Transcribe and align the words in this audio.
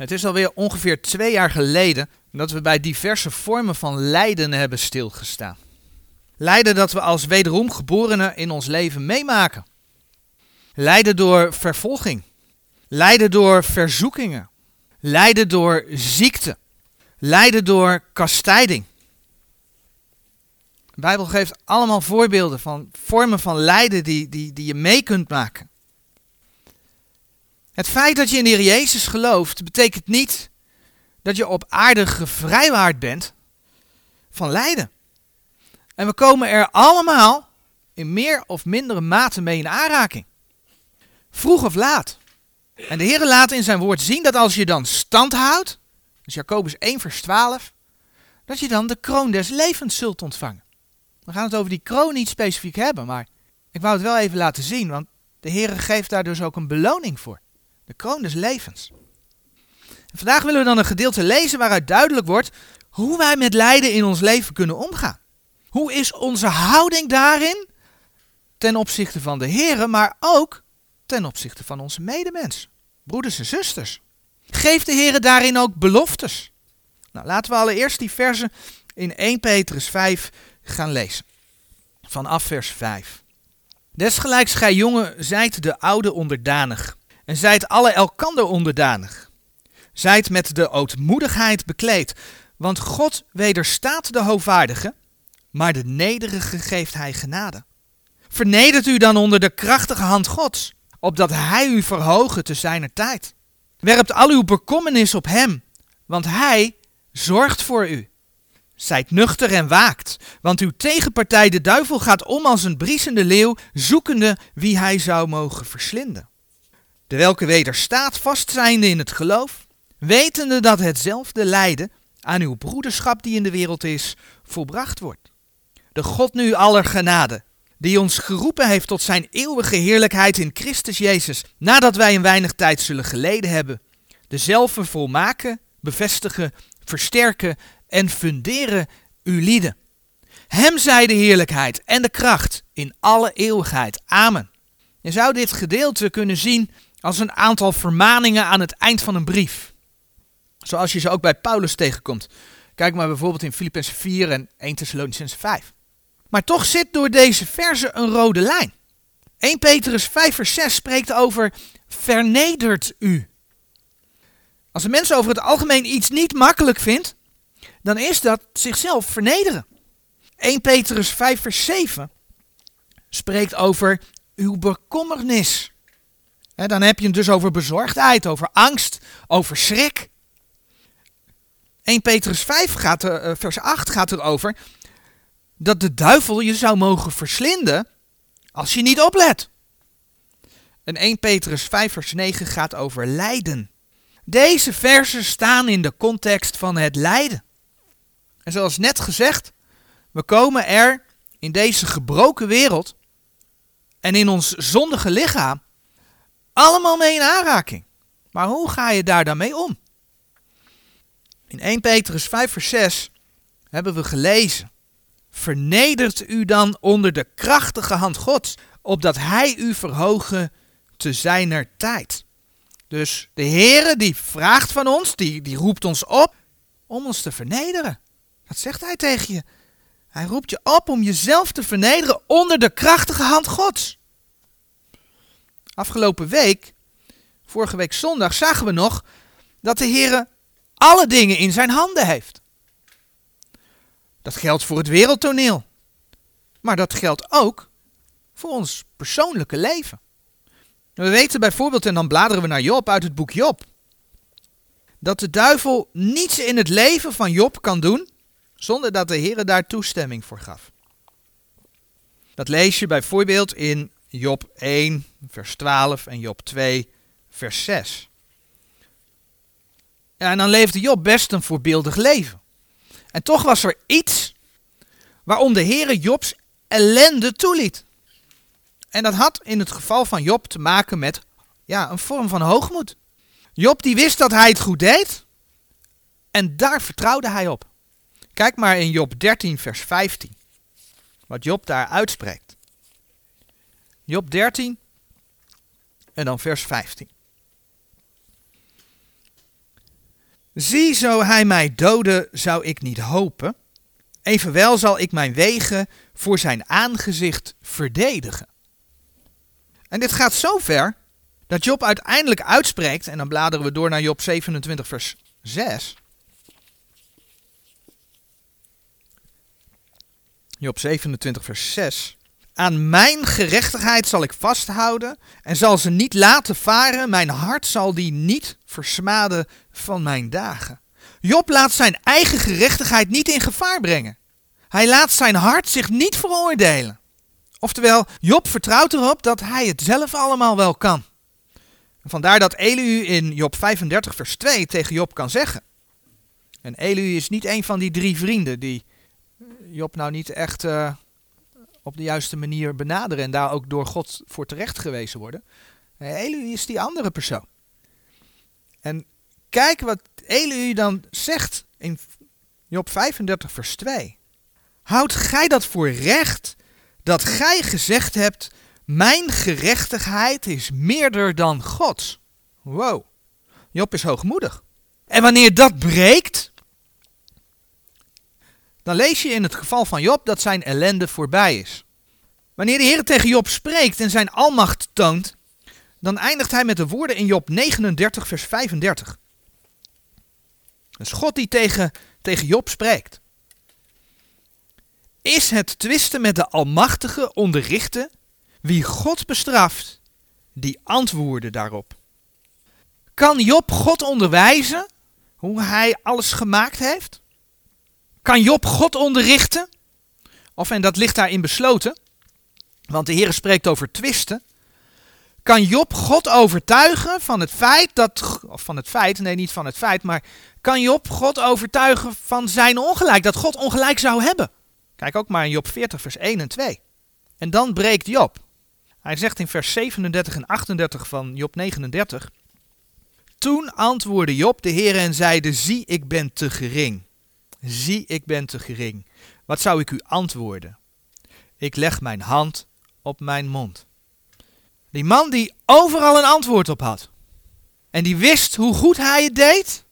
Het 0.00 0.10
is 0.10 0.24
alweer 0.24 0.50
ongeveer 0.54 1.02
twee 1.02 1.32
jaar 1.32 1.50
geleden 1.50 2.08
dat 2.32 2.50
we 2.50 2.60
bij 2.60 2.80
diverse 2.80 3.30
vormen 3.30 3.74
van 3.74 3.98
lijden 3.98 4.52
hebben 4.52 4.78
stilgestaan. 4.78 5.56
Lijden 6.36 6.74
dat 6.74 6.92
we 6.92 7.00
als 7.00 7.24
wederom 7.24 7.70
geborenen 7.70 8.36
in 8.36 8.50
ons 8.50 8.66
leven 8.66 9.06
meemaken. 9.06 9.64
Lijden 10.74 11.16
door 11.16 11.54
vervolging. 11.54 12.22
Lijden 12.88 13.30
door 13.30 13.64
verzoekingen. 13.64 14.50
Lijden 15.00 15.48
door 15.48 15.84
ziekte. 15.88 16.58
Lijden 17.18 17.64
door 17.64 18.04
kastijding. 18.12 18.84
De 20.94 21.00
Bijbel 21.00 21.26
geeft 21.26 21.58
allemaal 21.64 22.00
voorbeelden 22.00 22.60
van 22.60 22.88
vormen 22.92 23.38
van 23.38 23.56
lijden 23.56 24.04
die, 24.04 24.28
die, 24.28 24.52
die 24.52 24.66
je 24.66 24.74
mee 24.74 25.02
kunt 25.02 25.28
maken. 25.28 25.69
Het 27.80 27.88
feit 27.88 28.16
dat 28.16 28.30
je 28.30 28.36
in 28.36 28.44
de 28.44 28.50
Heer 28.50 28.62
Jezus 28.62 29.06
gelooft, 29.06 29.64
betekent 29.64 30.06
niet 30.06 30.50
dat 31.22 31.36
je 31.36 31.48
op 31.48 31.64
aarde 31.68 32.06
gevrijwaard 32.06 32.98
bent 32.98 33.34
van 34.30 34.50
lijden. 34.50 34.90
En 35.94 36.06
we 36.06 36.12
komen 36.12 36.48
er 36.48 36.70
allemaal 36.70 37.48
in 37.94 38.12
meer 38.12 38.44
of 38.46 38.64
mindere 38.64 39.00
mate 39.00 39.40
mee 39.40 39.58
in 39.58 39.68
aanraking. 39.68 40.24
Vroeg 41.30 41.64
of 41.64 41.74
laat. 41.74 42.18
En 42.88 42.98
de 42.98 43.04
Heer 43.04 43.26
laat 43.26 43.52
in 43.52 43.62
zijn 43.62 43.78
woord 43.78 44.00
zien 44.00 44.22
dat 44.22 44.34
als 44.34 44.54
je 44.54 44.66
dan 44.66 44.86
stand 44.86 45.32
houdt, 45.32 45.78
dus 46.22 46.34
Jacobus 46.34 46.78
1 46.78 47.00
vers 47.00 47.22
12, 47.22 47.72
dat 48.44 48.58
je 48.58 48.68
dan 48.68 48.86
de 48.86 48.96
kroon 48.96 49.30
des 49.30 49.48
levens 49.48 49.96
zult 49.96 50.22
ontvangen. 50.22 50.64
We 51.22 51.32
gaan 51.32 51.44
het 51.44 51.54
over 51.54 51.70
die 51.70 51.80
kroon 51.82 52.14
niet 52.14 52.28
specifiek 52.28 52.76
hebben, 52.76 53.06
maar 53.06 53.26
ik 53.70 53.80
wou 53.80 53.94
het 53.94 54.02
wel 54.02 54.18
even 54.18 54.38
laten 54.38 54.62
zien, 54.62 54.88
want 54.88 55.06
de 55.40 55.50
Heer 55.50 55.80
geeft 55.80 56.10
daar 56.10 56.24
dus 56.24 56.42
ook 56.42 56.56
een 56.56 56.68
beloning 56.68 57.20
voor. 57.20 57.40
De 57.90 57.96
kroon 57.96 58.22
des 58.22 58.34
levens. 58.34 58.92
En 59.88 60.18
vandaag 60.18 60.42
willen 60.42 60.60
we 60.60 60.66
dan 60.66 60.78
een 60.78 60.84
gedeelte 60.84 61.22
lezen 61.22 61.58
waaruit 61.58 61.86
duidelijk 61.86 62.26
wordt 62.26 62.50
hoe 62.88 63.18
wij 63.18 63.36
met 63.36 63.54
lijden 63.54 63.92
in 63.92 64.04
ons 64.04 64.20
leven 64.20 64.54
kunnen 64.54 64.76
omgaan. 64.76 65.18
Hoe 65.68 65.92
is 65.92 66.12
onze 66.12 66.46
houding 66.46 67.08
daarin 67.08 67.68
ten 68.58 68.76
opzichte 68.76 69.20
van 69.20 69.38
de 69.38 69.46
Heer, 69.46 69.90
maar 69.90 70.16
ook 70.20 70.62
ten 71.06 71.24
opzichte 71.24 71.64
van 71.64 71.80
onze 71.80 72.00
medemens, 72.00 72.68
broeders 73.02 73.38
en 73.38 73.46
zusters. 73.46 74.00
Geeft 74.50 74.86
de 74.86 74.92
Heer 74.92 75.20
daarin 75.20 75.58
ook 75.58 75.74
beloftes? 75.74 76.52
Nou, 77.12 77.26
laten 77.26 77.50
we 77.50 77.58
allereerst 77.58 77.98
die 77.98 78.10
versen 78.10 78.52
in 78.94 79.16
1 79.16 79.40
Petrus 79.40 79.88
5 79.88 80.30
gaan 80.62 80.92
lezen. 80.92 81.24
Vanaf 82.02 82.42
vers 82.42 82.68
5. 82.68 83.22
Desgelijks 83.92 84.54
gij 84.54 84.74
jongen 84.74 85.24
zijt 85.24 85.62
de 85.62 85.78
oude 85.78 86.12
onderdanig 86.12 86.98
en 87.30 87.36
zijt 87.36 87.68
alle 87.68 87.92
elkander 87.92 88.44
onderdanig. 88.44 89.30
Zijt 89.92 90.30
met 90.30 90.54
de 90.54 90.70
ootmoedigheid 90.70 91.64
bekleed, 91.66 92.14
want 92.56 92.78
God 92.78 93.24
wederstaat 93.32 94.12
de 94.12 94.22
hoogvaardige, 94.22 94.94
maar 95.50 95.72
de 95.72 95.84
nederige 95.84 96.58
geeft 96.58 96.94
hij 96.94 97.12
genade. 97.12 97.64
Vernedert 98.28 98.86
u 98.86 98.96
dan 98.96 99.16
onder 99.16 99.40
de 99.40 99.50
krachtige 99.50 100.02
hand 100.02 100.26
Gods, 100.26 100.74
opdat 101.00 101.30
hij 101.30 101.66
u 101.66 101.82
verhogen 101.82 102.44
te 102.44 102.54
zijner 102.54 102.92
tijd. 102.92 103.34
Werpt 103.78 104.12
al 104.12 104.30
uw 104.30 104.42
bekommernis 104.42 105.14
op 105.14 105.26
hem, 105.26 105.62
want 106.06 106.24
hij 106.24 106.76
zorgt 107.12 107.62
voor 107.62 107.88
u. 107.88 108.08
Zijt 108.74 109.10
nuchter 109.10 109.52
en 109.52 109.68
waakt, 109.68 110.16
want 110.40 110.60
uw 110.60 110.72
tegenpartij 110.76 111.48
de 111.48 111.60
duivel 111.60 111.98
gaat 111.98 112.24
om 112.24 112.46
als 112.46 112.64
een 112.64 112.76
briesende 112.76 113.24
leeuw, 113.24 113.56
zoekende 113.72 114.36
wie 114.54 114.78
hij 114.78 114.98
zou 114.98 115.28
mogen 115.28 115.66
verslinden. 115.66 116.29
De 117.10 117.16
welke 117.16 117.46
wederstaat 117.46 118.18
vastzijnde 118.18 118.88
in 118.88 118.98
het 118.98 119.12
geloof, 119.12 119.66
wetende 119.98 120.60
dat 120.60 120.78
hetzelfde 120.78 121.44
lijden 121.44 121.92
aan 122.20 122.40
uw 122.40 122.54
broederschap 122.54 123.22
die 123.22 123.36
in 123.36 123.42
de 123.42 123.50
wereld 123.50 123.84
is, 123.84 124.16
volbracht 124.42 125.00
wordt. 125.00 125.30
De 125.92 126.02
God 126.02 126.34
nu 126.34 126.52
aller 126.52 126.84
genade, 126.84 127.42
die 127.78 128.00
ons 128.00 128.18
geroepen 128.18 128.68
heeft 128.68 128.86
tot 128.86 129.02
zijn 129.02 129.26
eeuwige 129.30 129.76
heerlijkheid 129.76 130.38
in 130.38 130.50
Christus 130.52 130.98
Jezus, 130.98 131.44
nadat 131.58 131.96
wij 131.96 132.14
een 132.14 132.22
weinig 132.22 132.52
tijd 132.52 132.80
zullen 132.80 133.04
geleden 133.04 133.50
hebben, 133.50 133.80
dezelfde 134.28 134.84
volmaken, 134.84 135.60
bevestigen, 135.80 136.52
versterken 136.84 137.56
en 137.88 138.08
funderen 138.08 138.86
uw 139.22 139.40
lieden. 139.40 139.76
Hem 140.48 140.78
zij 140.78 141.06
de 141.06 141.14
heerlijkheid 141.14 141.82
en 141.84 142.02
de 142.02 142.10
kracht 142.10 142.62
in 142.72 142.94
alle 143.00 143.32
eeuwigheid. 143.32 144.02
Amen. 144.06 144.50
Je 145.00 145.10
zou 145.10 145.32
dit 145.32 145.52
gedeelte 145.52 146.10
kunnen 146.10 146.36
zien 146.36 146.70
als 147.00 147.18
een 147.18 147.32
aantal 147.32 147.72
vermaningen 147.72 148.44
aan 148.44 148.60
het 148.60 148.72
eind 148.72 149.02
van 149.02 149.14
een 149.14 149.24
brief. 149.24 149.74
Zoals 150.58 150.92
je 150.92 150.98
ze 150.98 151.08
ook 151.08 151.20
bij 151.20 151.34
Paulus 151.34 151.74
tegenkomt. 151.74 152.28
Kijk 152.74 152.94
maar 152.94 153.08
bijvoorbeeld 153.08 153.42
in 153.42 153.52
Filippenzen 153.52 153.94
4 153.94 154.30
en 154.30 154.48
1 154.56 154.74
Thessalonicense 154.74 155.38
5. 155.38 155.72
Maar 156.28 156.44
toch 156.44 156.64
zit 156.64 156.92
door 156.92 157.10
deze 157.10 157.46
verse 157.46 157.90
een 157.92 158.10
rode 158.10 158.40
lijn. 158.40 158.74
1 159.38 159.58
Petrus 159.58 160.04
5 160.04 160.34
vers 160.34 160.54
6 160.54 160.74
spreekt 160.74 161.12
over 161.12 161.52
vernedert 161.88 162.92
u. 162.98 163.28
Als 164.72 164.84
een 164.84 164.90
mens 164.90 165.12
over 165.12 165.30
het 165.30 165.40
algemeen 165.40 165.84
iets 165.84 166.10
niet 166.10 166.32
makkelijk 166.32 166.78
vindt, 166.78 167.14
dan 167.82 167.98
is 167.98 168.20
dat 168.20 168.42
zichzelf 168.52 169.06
vernederen. 169.06 169.66
1 170.36 170.60
Petrus 170.60 171.08
5 171.08 171.40
vers 171.40 171.64
7 171.64 172.10
spreekt 173.08 173.54
over 173.54 174.00
uw 174.36 174.56
bekommernis. 174.56 175.72
Dan 176.68 176.82
heb 176.82 176.98
je 176.98 177.06
het 177.06 177.14
dus 177.14 177.30
over 177.30 177.50
bezorgdheid, 177.50 178.26
over 178.26 178.48
angst, 178.52 178.98
over 179.26 179.56
schrik. 179.56 180.08
1 181.82 182.02
Petrus 182.02 182.40
5 182.40 182.72
gaat 182.72 183.04
eh, 183.04 183.32
vers 183.36 183.58
8 183.58 183.90
gaat 183.90 184.12
erover 184.12 184.56
dat 185.56 185.80
de 185.80 185.94
duivel 185.94 186.40
je 186.40 186.54
zou 186.54 186.76
mogen 186.76 187.12
verslinden 187.12 187.88
als 188.52 188.74
je 188.74 188.82
niet 188.82 189.00
oplet. 189.00 189.48
En 190.84 190.94
1 190.94 191.18
Petrus 191.18 191.62
5 191.62 191.92
vers 191.92 192.12
9 192.12 192.46
gaat 192.46 192.74
over 192.74 193.06
lijden. 193.06 193.70
Deze 194.24 194.72
versen 194.72 195.24
staan 195.24 195.68
in 195.68 195.82
de 195.82 195.96
context 195.96 196.56
van 196.56 196.76
het 196.76 196.96
lijden. 196.96 197.44
En 198.42 198.52
zoals 198.52 198.78
net 198.78 199.00
gezegd, 199.00 199.52
we 200.10 200.22
komen 200.22 200.66
er 200.66 201.04
in 201.38 201.52
deze 201.52 201.86
gebroken 201.86 202.48
wereld 202.48 202.94
en 204.00 204.14
in 204.14 204.28
ons 204.28 204.50
zondige 204.50 205.10
lichaam 205.10 205.62
allemaal 206.60 206.96
mee 206.96 207.14
in 207.14 207.22
aanraking. 207.22 207.84
Maar 208.30 208.46
hoe 208.46 208.70
ga 208.70 208.90
je 208.90 209.02
daar 209.02 209.24
dan 209.24 209.36
mee 209.36 209.56
om? 209.56 209.78
In 211.46 211.60
1 211.60 211.80
Petrus 211.80 212.24
5 212.24 212.52
vers 212.52 212.68
6 212.68 213.10
hebben 213.70 213.94
we 213.94 214.04
gelezen. 214.04 214.70
Vernedert 215.30 216.28
u 216.28 216.44
dan 216.44 216.76
onder 216.80 217.12
de 217.12 217.26
krachtige 217.34 217.94
hand 217.94 218.16
Gods, 218.16 218.54
opdat 218.82 219.16
hij 219.16 219.56
u 219.56 219.74
verhogen 219.74 220.52
te 220.96 221.12
zijner 221.12 221.76
tijd. 221.76 222.24
Dus 222.88 223.30
de 223.34 223.44
Heere 223.44 223.96
die 223.96 224.16
vraagt 224.16 224.72
van 224.72 224.86
ons, 224.86 225.16
die, 225.16 225.42
die 225.42 225.56
roept 225.56 225.84
ons 225.84 226.04
op 226.04 226.34
om 226.86 227.06
ons 227.06 227.22
te 227.22 227.32
vernederen. 227.32 228.00
Dat 228.48 228.58
zegt 228.58 228.80
hij 228.80 228.96
tegen 228.96 229.34
je. 229.34 229.42
Hij 230.08 230.24
roept 230.24 230.50
je 230.50 230.60
op 230.62 230.88
om 230.88 231.02
jezelf 231.02 231.52
te 231.52 231.62
vernederen 231.62 232.20
onder 232.26 232.58
de 232.58 232.70
krachtige 232.70 233.22
hand 233.22 233.46
Gods. 233.46 233.99
Afgelopen 235.80 236.28
week, 236.28 236.72
vorige 237.46 237.76
week 237.76 237.92
zondag, 237.92 238.34
zagen 238.34 238.66
we 238.66 238.72
nog 238.72 239.04
dat 239.60 239.78
de 239.78 239.84
Heer 239.84 240.26
alle 240.74 241.06
dingen 241.06 241.36
in 241.36 241.52
zijn 241.52 241.70
handen 241.70 242.06
heeft. 242.06 242.40
Dat 244.22 244.36
geldt 244.36 244.64
voor 244.64 244.78
het 244.78 244.88
wereldtoneel. 244.88 245.64
Maar 246.60 246.76
dat 246.76 246.94
geldt 246.94 247.32
ook 247.32 247.70
voor 248.34 248.50
ons 248.50 248.84
persoonlijke 248.96 249.56
leven. 249.56 250.00
We 250.94 251.08
weten 251.08 251.40
bijvoorbeeld, 251.40 251.86
en 251.86 251.94
dan 251.94 252.08
bladeren 252.08 252.42
we 252.42 252.48
naar 252.48 252.60
Job 252.60 252.88
uit 252.88 253.02
het 253.02 253.14
boek 253.14 253.30
Job, 253.30 253.64
dat 254.98 255.18
de 255.18 255.30
duivel 255.30 255.88
niets 255.92 256.38
in 256.38 256.56
het 256.56 256.68
leven 256.68 257.12
van 257.12 257.32
Job 257.32 257.62
kan 257.62 257.80
doen 257.80 258.08
zonder 258.54 258.92
dat 258.92 259.08
de 259.08 259.16
Heer 259.16 259.44
daar 259.44 259.66
toestemming 259.66 260.24
voor 260.24 260.38
gaf. 260.40 260.70
Dat 262.34 262.48
lees 262.48 262.78
je 262.78 262.86
bijvoorbeeld 262.86 263.54
in 263.54 263.92
Job 264.18 264.50
1, 264.56 265.06
vers 265.28 265.54
12 265.54 266.06
en 266.06 266.18
Job 266.18 266.40
2, 266.40 266.90
vers 267.30 267.64
6. 267.64 268.08
Ja, 270.16 270.30
en 270.30 270.38
dan 270.38 270.48
leefde 270.48 270.80
Job 270.80 271.04
best 271.04 271.32
een 271.32 271.42
voorbeeldig 271.42 271.96
leven. 271.96 272.40
En 273.10 273.22
toch 273.22 273.42
was 273.42 273.64
er 273.64 273.76
iets 273.86 274.34
waarom 275.24 275.52
de 275.52 275.64
Heere 275.64 275.98
Jobs 275.98 276.34
ellende 276.68 277.32
toeliet. 277.32 277.84
En 278.88 279.02
dat 279.02 279.14
had 279.14 279.40
in 279.42 279.58
het 279.58 279.70
geval 279.70 280.04
van 280.04 280.22
Job 280.22 280.46
te 280.46 280.58
maken 280.58 280.98
met 280.98 281.20
ja, 281.64 281.90
een 281.90 281.98
vorm 281.98 282.28
van 282.28 282.40
hoogmoed. 282.40 282.96
Job 283.52 283.82
die 283.82 283.94
wist 283.94 284.18
dat 284.18 284.30
hij 284.30 284.48
het 284.48 284.60
goed 284.60 284.78
deed 284.78 285.24
en 286.30 286.56
daar 286.56 286.82
vertrouwde 286.82 287.28
hij 287.28 287.48
op. 287.48 287.64
Kijk 288.34 288.56
maar 288.56 288.78
in 288.78 288.90
Job 288.90 289.18
13, 289.18 289.58
vers 289.58 289.80
15. 289.80 290.36
Wat 291.26 291.44
Job 291.44 291.66
daar 291.66 291.86
uitspreekt. 291.86 292.49
Job 294.10 294.30
13 294.30 294.78
en 296.14 296.24
dan 296.24 296.38
vers 296.38 296.62
15. 296.62 297.08
Zie, 300.54 300.94
zo 300.94 301.22
hij 301.22 301.44
mij 301.44 301.74
doden, 301.74 302.28
zou 302.32 302.64
ik 302.64 302.82
niet 302.82 302.98
hopen. 302.98 303.54
Evenwel 304.22 304.78
zal 304.78 304.98
ik 304.98 305.12
mijn 305.12 305.34
wegen 305.34 305.86
voor 306.14 306.38
zijn 306.38 306.68
aangezicht 306.68 307.54
verdedigen. 307.62 308.46
En 309.88 310.00
dit 310.00 310.12
gaat 310.12 310.32
zo 310.32 310.58
ver 310.58 310.96
dat 311.46 311.64
Job 311.64 311.82
uiteindelijk 311.82 312.42
uitspreekt, 312.42 313.06
en 313.06 313.18
dan 313.18 313.28
bladeren 313.28 313.64
we 313.64 313.72
door 313.72 313.90
naar 313.90 314.00
Job 314.00 314.20
27, 314.20 314.86
vers 314.86 315.16
6. 315.42 315.94
Job 320.48 320.78
27, 320.78 321.44
vers 321.44 321.72
6. 321.72 322.16
Aan 322.54 322.88
mijn 322.90 323.26
gerechtigheid 323.26 324.06
zal 324.06 324.22
ik 324.22 324.32
vasthouden 324.32 325.18
en 325.42 325.56
zal 325.56 325.78
ze 325.78 325.90
niet 325.90 326.14
laten 326.14 326.56
varen. 326.56 327.10
Mijn 327.10 327.28
hart 327.28 327.66
zal 327.66 327.94
die 327.94 328.12
niet 328.12 328.56
versmaden 328.64 329.46
van 329.70 330.02
mijn 330.02 330.30
dagen. 330.30 330.80
Job 331.20 331.48
laat 331.48 331.72
zijn 331.72 331.98
eigen 332.02 332.38
gerechtigheid 332.38 333.08
niet 333.08 333.28
in 333.28 333.40
gevaar 333.40 333.80
brengen. 333.80 334.18
Hij 334.68 334.88
laat 334.88 335.12
zijn 335.12 335.34
hart 335.34 335.68
zich 335.68 335.88
niet 335.88 336.16
veroordelen. 336.16 337.00
Oftewel, 337.58 338.06
Job 338.20 338.48
vertrouwt 338.48 338.92
erop 338.92 339.22
dat 339.22 339.40
hij 339.40 339.66
het 339.66 339.82
zelf 339.82 340.14
allemaal 340.14 340.56
wel 340.56 340.74
kan. 340.74 341.02
Vandaar 342.04 342.38
dat 342.38 342.54
Elihu 342.54 343.04
in 343.04 343.32
Job 343.34 343.56
35 343.56 344.14
vers 344.14 344.36
2 344.36 344.66
tegen 344.66 344.94
Job 344.94 345.14
kan 345.14 345.30
zeggen. 345.30 345.62
En 346.62 346.74
Elihu 346.74 347.16
is 347.16 347.28
niet 347.28 347.44
een 347.44 347.64
van 347.64 347.78
die 347.78 347.90
drie 347.90 348.16
vrienden 348.16 348.60
die 348.60 348.84
Job 349.70 349.96
nou 349.96 350.10
niet 350.10 350.30
echt 350.30 350.64
uh, 350.64 350.92
op 351.82 351.96
de 351.96 352.02
juiste 352.02 352.36
manier 352.36 352.74
benaderen 352.74 353.24
en 353.24 353.30
daar 353.30 353.52
ook 353.52 353.70
door 353.70 353.86
God 353.86 354.20
voor 354.24 354.46
terecht 354.46 354.78
gewezen 354.78 355.20
worden. 355.20 355.44
Elihu 355.98 356.52
is 356.52 356.66
die 356.66 356.80
andere 356.80 357.10
persoon. 357.10 357.46
En 358.80 359.04
kijk 359.48 359.80
wat 359.80 360.02
Elihu 360.26 360.72
dan 360.72 361.04
zegt 361.10 361.64
in 361.78 361.98
Job 362.68 362.88
35 362.88 363.52
vers 363.52 363.76
2. 363.76 364.18
Houd 364.82 365.12
gij 365.14 365.48
dat 365.48 365.64
voor 365.64 365.90
recht 365.90 366.56
dat 367.02 367.24
gij 367.24 367.62
gezegd 367.62 368.14
hebt, 368.14 368.50
mijn 368.84 369.30
gerechtigheid 369.30 370.46
is 370.46 370.70
meerder 370.70 371.34
dan 371.34 371.62
Gods. 371.62 372.20
Wow, 372.62 373.04
Job 373.70 373.94
is 373.94 374.02
hoogmoedig. 374.02 374.62
En 375.06 375.22
wanneer 375.22 375.54
dat 375.54 375.78
breekt, 375.78 376.49
dan 378.82 378.96
lees 378.96 379.22
je 379.22 379.28
in 379.28 379.42
het 379.42 379.54
geval 379.54 379.84
van 379.84 380.02
Job 380.02 380.26
dat 380.26 380.40
zijn 380.40 380.62
ellende 380.62 381.08
voorbij 381.08 381.58
is. 381.58 381.84
Wanneer 382.54 382.78
de 382.78 382.84
Heer 382.84 383.04
tegen 383.04 383.28
Job 383.28 383.48
spreekt 383.48 384.00
en 384.00 384.10
zijn 384.10 384.30
almacht 384.30 384.88
toont, 384.92 385.36
dan 385.98 386.18
eindigt 386.18 386.50
hij 386.50 386.64
met 386.64 386.76
de 386.76 386.86
woorden 386.86 387.16
in 387.16 387.26
Job 387.26 387.48
39, 387.48 388.28
vers 388.28 388.42
35. 388.42 389.18
Dus 390.90 391.12
God 391.12 391.34
die 391.34 391.48
tegen, 391.48 391.90
tegen 392.22 392.46
Job 392.46 392.68
spreekt. 392.68 393.20
Is 395.22 395.50
het 395.50 395.78
twisten 395.78 396.20
met 396.20 396.34
de 396.34 396.48
Almachtige 396.48 397.32
onderrichten 397.34 398.10
wie 398.60 398.82
God 398.82 399.26
bestraft, 399.26 400.00
die 400.52 400.80
antwoorden 400.82 401.52
daarop. 401.52 401.94
Kan 403.14 403.38
Job 403.38 403.70
God 403.70 404.02
onderwijzen 404.02 404.86
hoe 405.36 405.62
hij 405.62 405.98
alles 406.02 406.32
gemaakt 406.32 406.78
heeft? 406.78 407.20
Kan 408.22 408.42
Job 408.42 408.66
God 408.66 408.94
onderrichten? 408.94 409.68
Of, 410.54 410.70
en 410.70 410.80
dat 410.80 410.96
ligt 410.96 411.14
daarin 411.14 411.40
besloten, 411.40 411.98
want 412.80 413.06
de 413.06 413.12
Heer 413.12 413.32
spreekt 413.32 413.66
over 413.66 413.90
twisten. 413.90 414.42
Kan 415.42 415.62
Job 415.62 415.94
God 415.94 416.28
overtuigen 416.28 417.20
van 417.20 417.40
het 417.40 417.50
feit 417.50 417.90
dat, 417.92 418.40
of 418.46 418.62
van 418.62 418.76
het 418.76 418.88
feit, 418.88 419.18
nee 419.18 419.34
niet 419.34 419.52
van 419.52 419.66
het 419.66 419.76
feit, 419.76 420.02
maar 420.02 420.22
kan 420.60 420.80
Job 420.80 421.08
God 421.08 421.40
overtuigen 421.40 422.14
van 422.24 422.48
zijn 422.48 422.78
ongelijk, 422.78 423.22
dat 423.22 423.36
God 423.36 423.56
ongelijk 423.56 423.98
zou 423.98 424.22
hebben? 424.22 424.50
Kijk 424.96 425.16
ook 425.16 425.28
maar 425.28 425.44
in 425.44 425.50
Job 425.50 425.68
40, 425.68 426.00
vers 426.00 426.16
1 426.16 426.40
en 426.40 426.48
2. 426.48 426.80
En 427.38 427.50
dan 427.50 427.72
breekt 427.72 428.06
Job. 428.06 428.38
Hij 429.00 429.16
zegt 429.16 429.38
in 429.38 429.48
vers 429.48 429.72
37 429.72 430.34
en 430.34 430.46
38 430.46 431.08
van 431.08 431.32
Job 431.34 431.54
39. 431.54 432.30
Toen 433.38 433.74
antwoordde 433.74 434.36
Job 434.36 434.62
de 434.62 434.70
Heer 434.70 434.96
en 434.96 435.14
zeide, 435.14 435.52
zie 435.52 435.84
ik 435.86 436.08
ben 436.08 436.32
te 436.32 436.50
gering. 436.50 437.02
Zie 437.60 438.04
ik 438.06 438.24
ben 438.24 438.46
te 438.46 438.58
gering. 438.58 439.06
Wat 439.46 439.60
zou 439.60 439.80
ik 439.80 439.90
u 439.90 440.00
antwoorden? 440.02 440.78
Ik 441.56 441.76
leg 441.76 442.00
mijn 442.00 442.20
hand 442.20 442.66
op 443.02 443.20
mijn 443.20 443.48
mond. 443.48 443.86
Die 444.90 445.04
man 445.04 445.30
die 445.30 445.54
overal 445.66 446.18
een 446.18 446.24
antwoord 446.24 446.68
op 446.68 446.80
had. 446.80 447.10
En 447.90 448.04
die 448.04 448.16
wist 448.16 448.54
hoe 448.54 448.74
goed 448.74 448.96
hij 448.96 449.24
het 449.24 449.34
deed. 449.34 449.84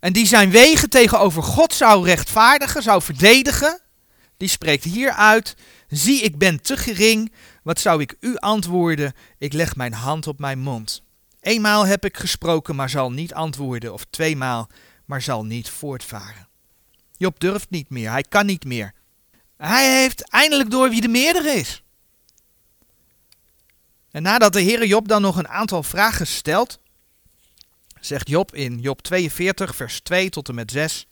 En 0.00 0.12
die 0.12 0.26
zijn 0.26 0.50
wegen 0.50 0.90
tegenover 0.90 1.42
God 1.42 1.74
zou 1.74 2.04
rechtvaardigen, 2.04 2.82
zou 2.82 3.02
verdedigen. 3.02 3.80
Die 4.36 4.48
spreekt 4.48 4.84
hier 4.84 5.10
uit: 5.10 5.56
Zie, 5.88 6.20
ik 6.20 6.38
ben 6.38 6.62
te 6.62 6.76
gering. 6.76 7.32
Wat 7.62 7.80
zou 7.80 8.00
ik 8.00 8.16
u 8.20 8.36
antwoorden? 8.36 9.12
Ik 9.38 9.52
leg 9.52 9.76
mijn 9.76 9.92
hand 9.92 10.26
op 10.26 10.38
mijn 10.38 10.58
mond. 10.58 11.02
Eenmaal 11.40 11.86
heb 11.86 12.04
ik 12.04 12.16
gesproken, 12.16 12.76
maar 12.76 12.90
zal 12.90 13.12
niet 13.12 13.34
antwoorden. 13.34 13.92
Of 13.92 14.04
tweemaal, 14.10 14.68
maar 15.04 15.22
zal 15.22 15.44
niet 15.44 15.70
voortvaren. 15.70 16.47
Job 17.18 17.40
durft 17.40 17.70
niet 17.70 17.90
meer, 17.90 18.10
hij 18.10 18.22
kan 18.22 18.46
niet 18.46 18.64
meer. 18.64 18.94
Hij 19.56 20.00
heeft 20.00 20.30
eindelijk 20.30 20.70
door 20.70 20.90
wie 20.90 21.00
de 21.00 21.08
meerdere 21.08 21.50
is. 21.50 21.82
En 24.10 24.22
nadat 24.22 24.52
de 24.52 24.62
Heere 24.62 24.86
Job 24.86 25.08
dan 25.08 25.22
nog 25.22 25.36
een 25.36 25.48
aantal 25.48 25.82
vragen 25.82 26.26
stelt, 26.26 26.78
zegt 28.00 28.28
Job 28.28 28.54
in 28.54 28.78
Job 28.78 29.02
42, 29.02 29.76
vers 29.76 30.00
2 30.00 30.30
tot 30.30 30.48
en 30.48 30.54
met 30.54 30.70
6. 30.70 31.06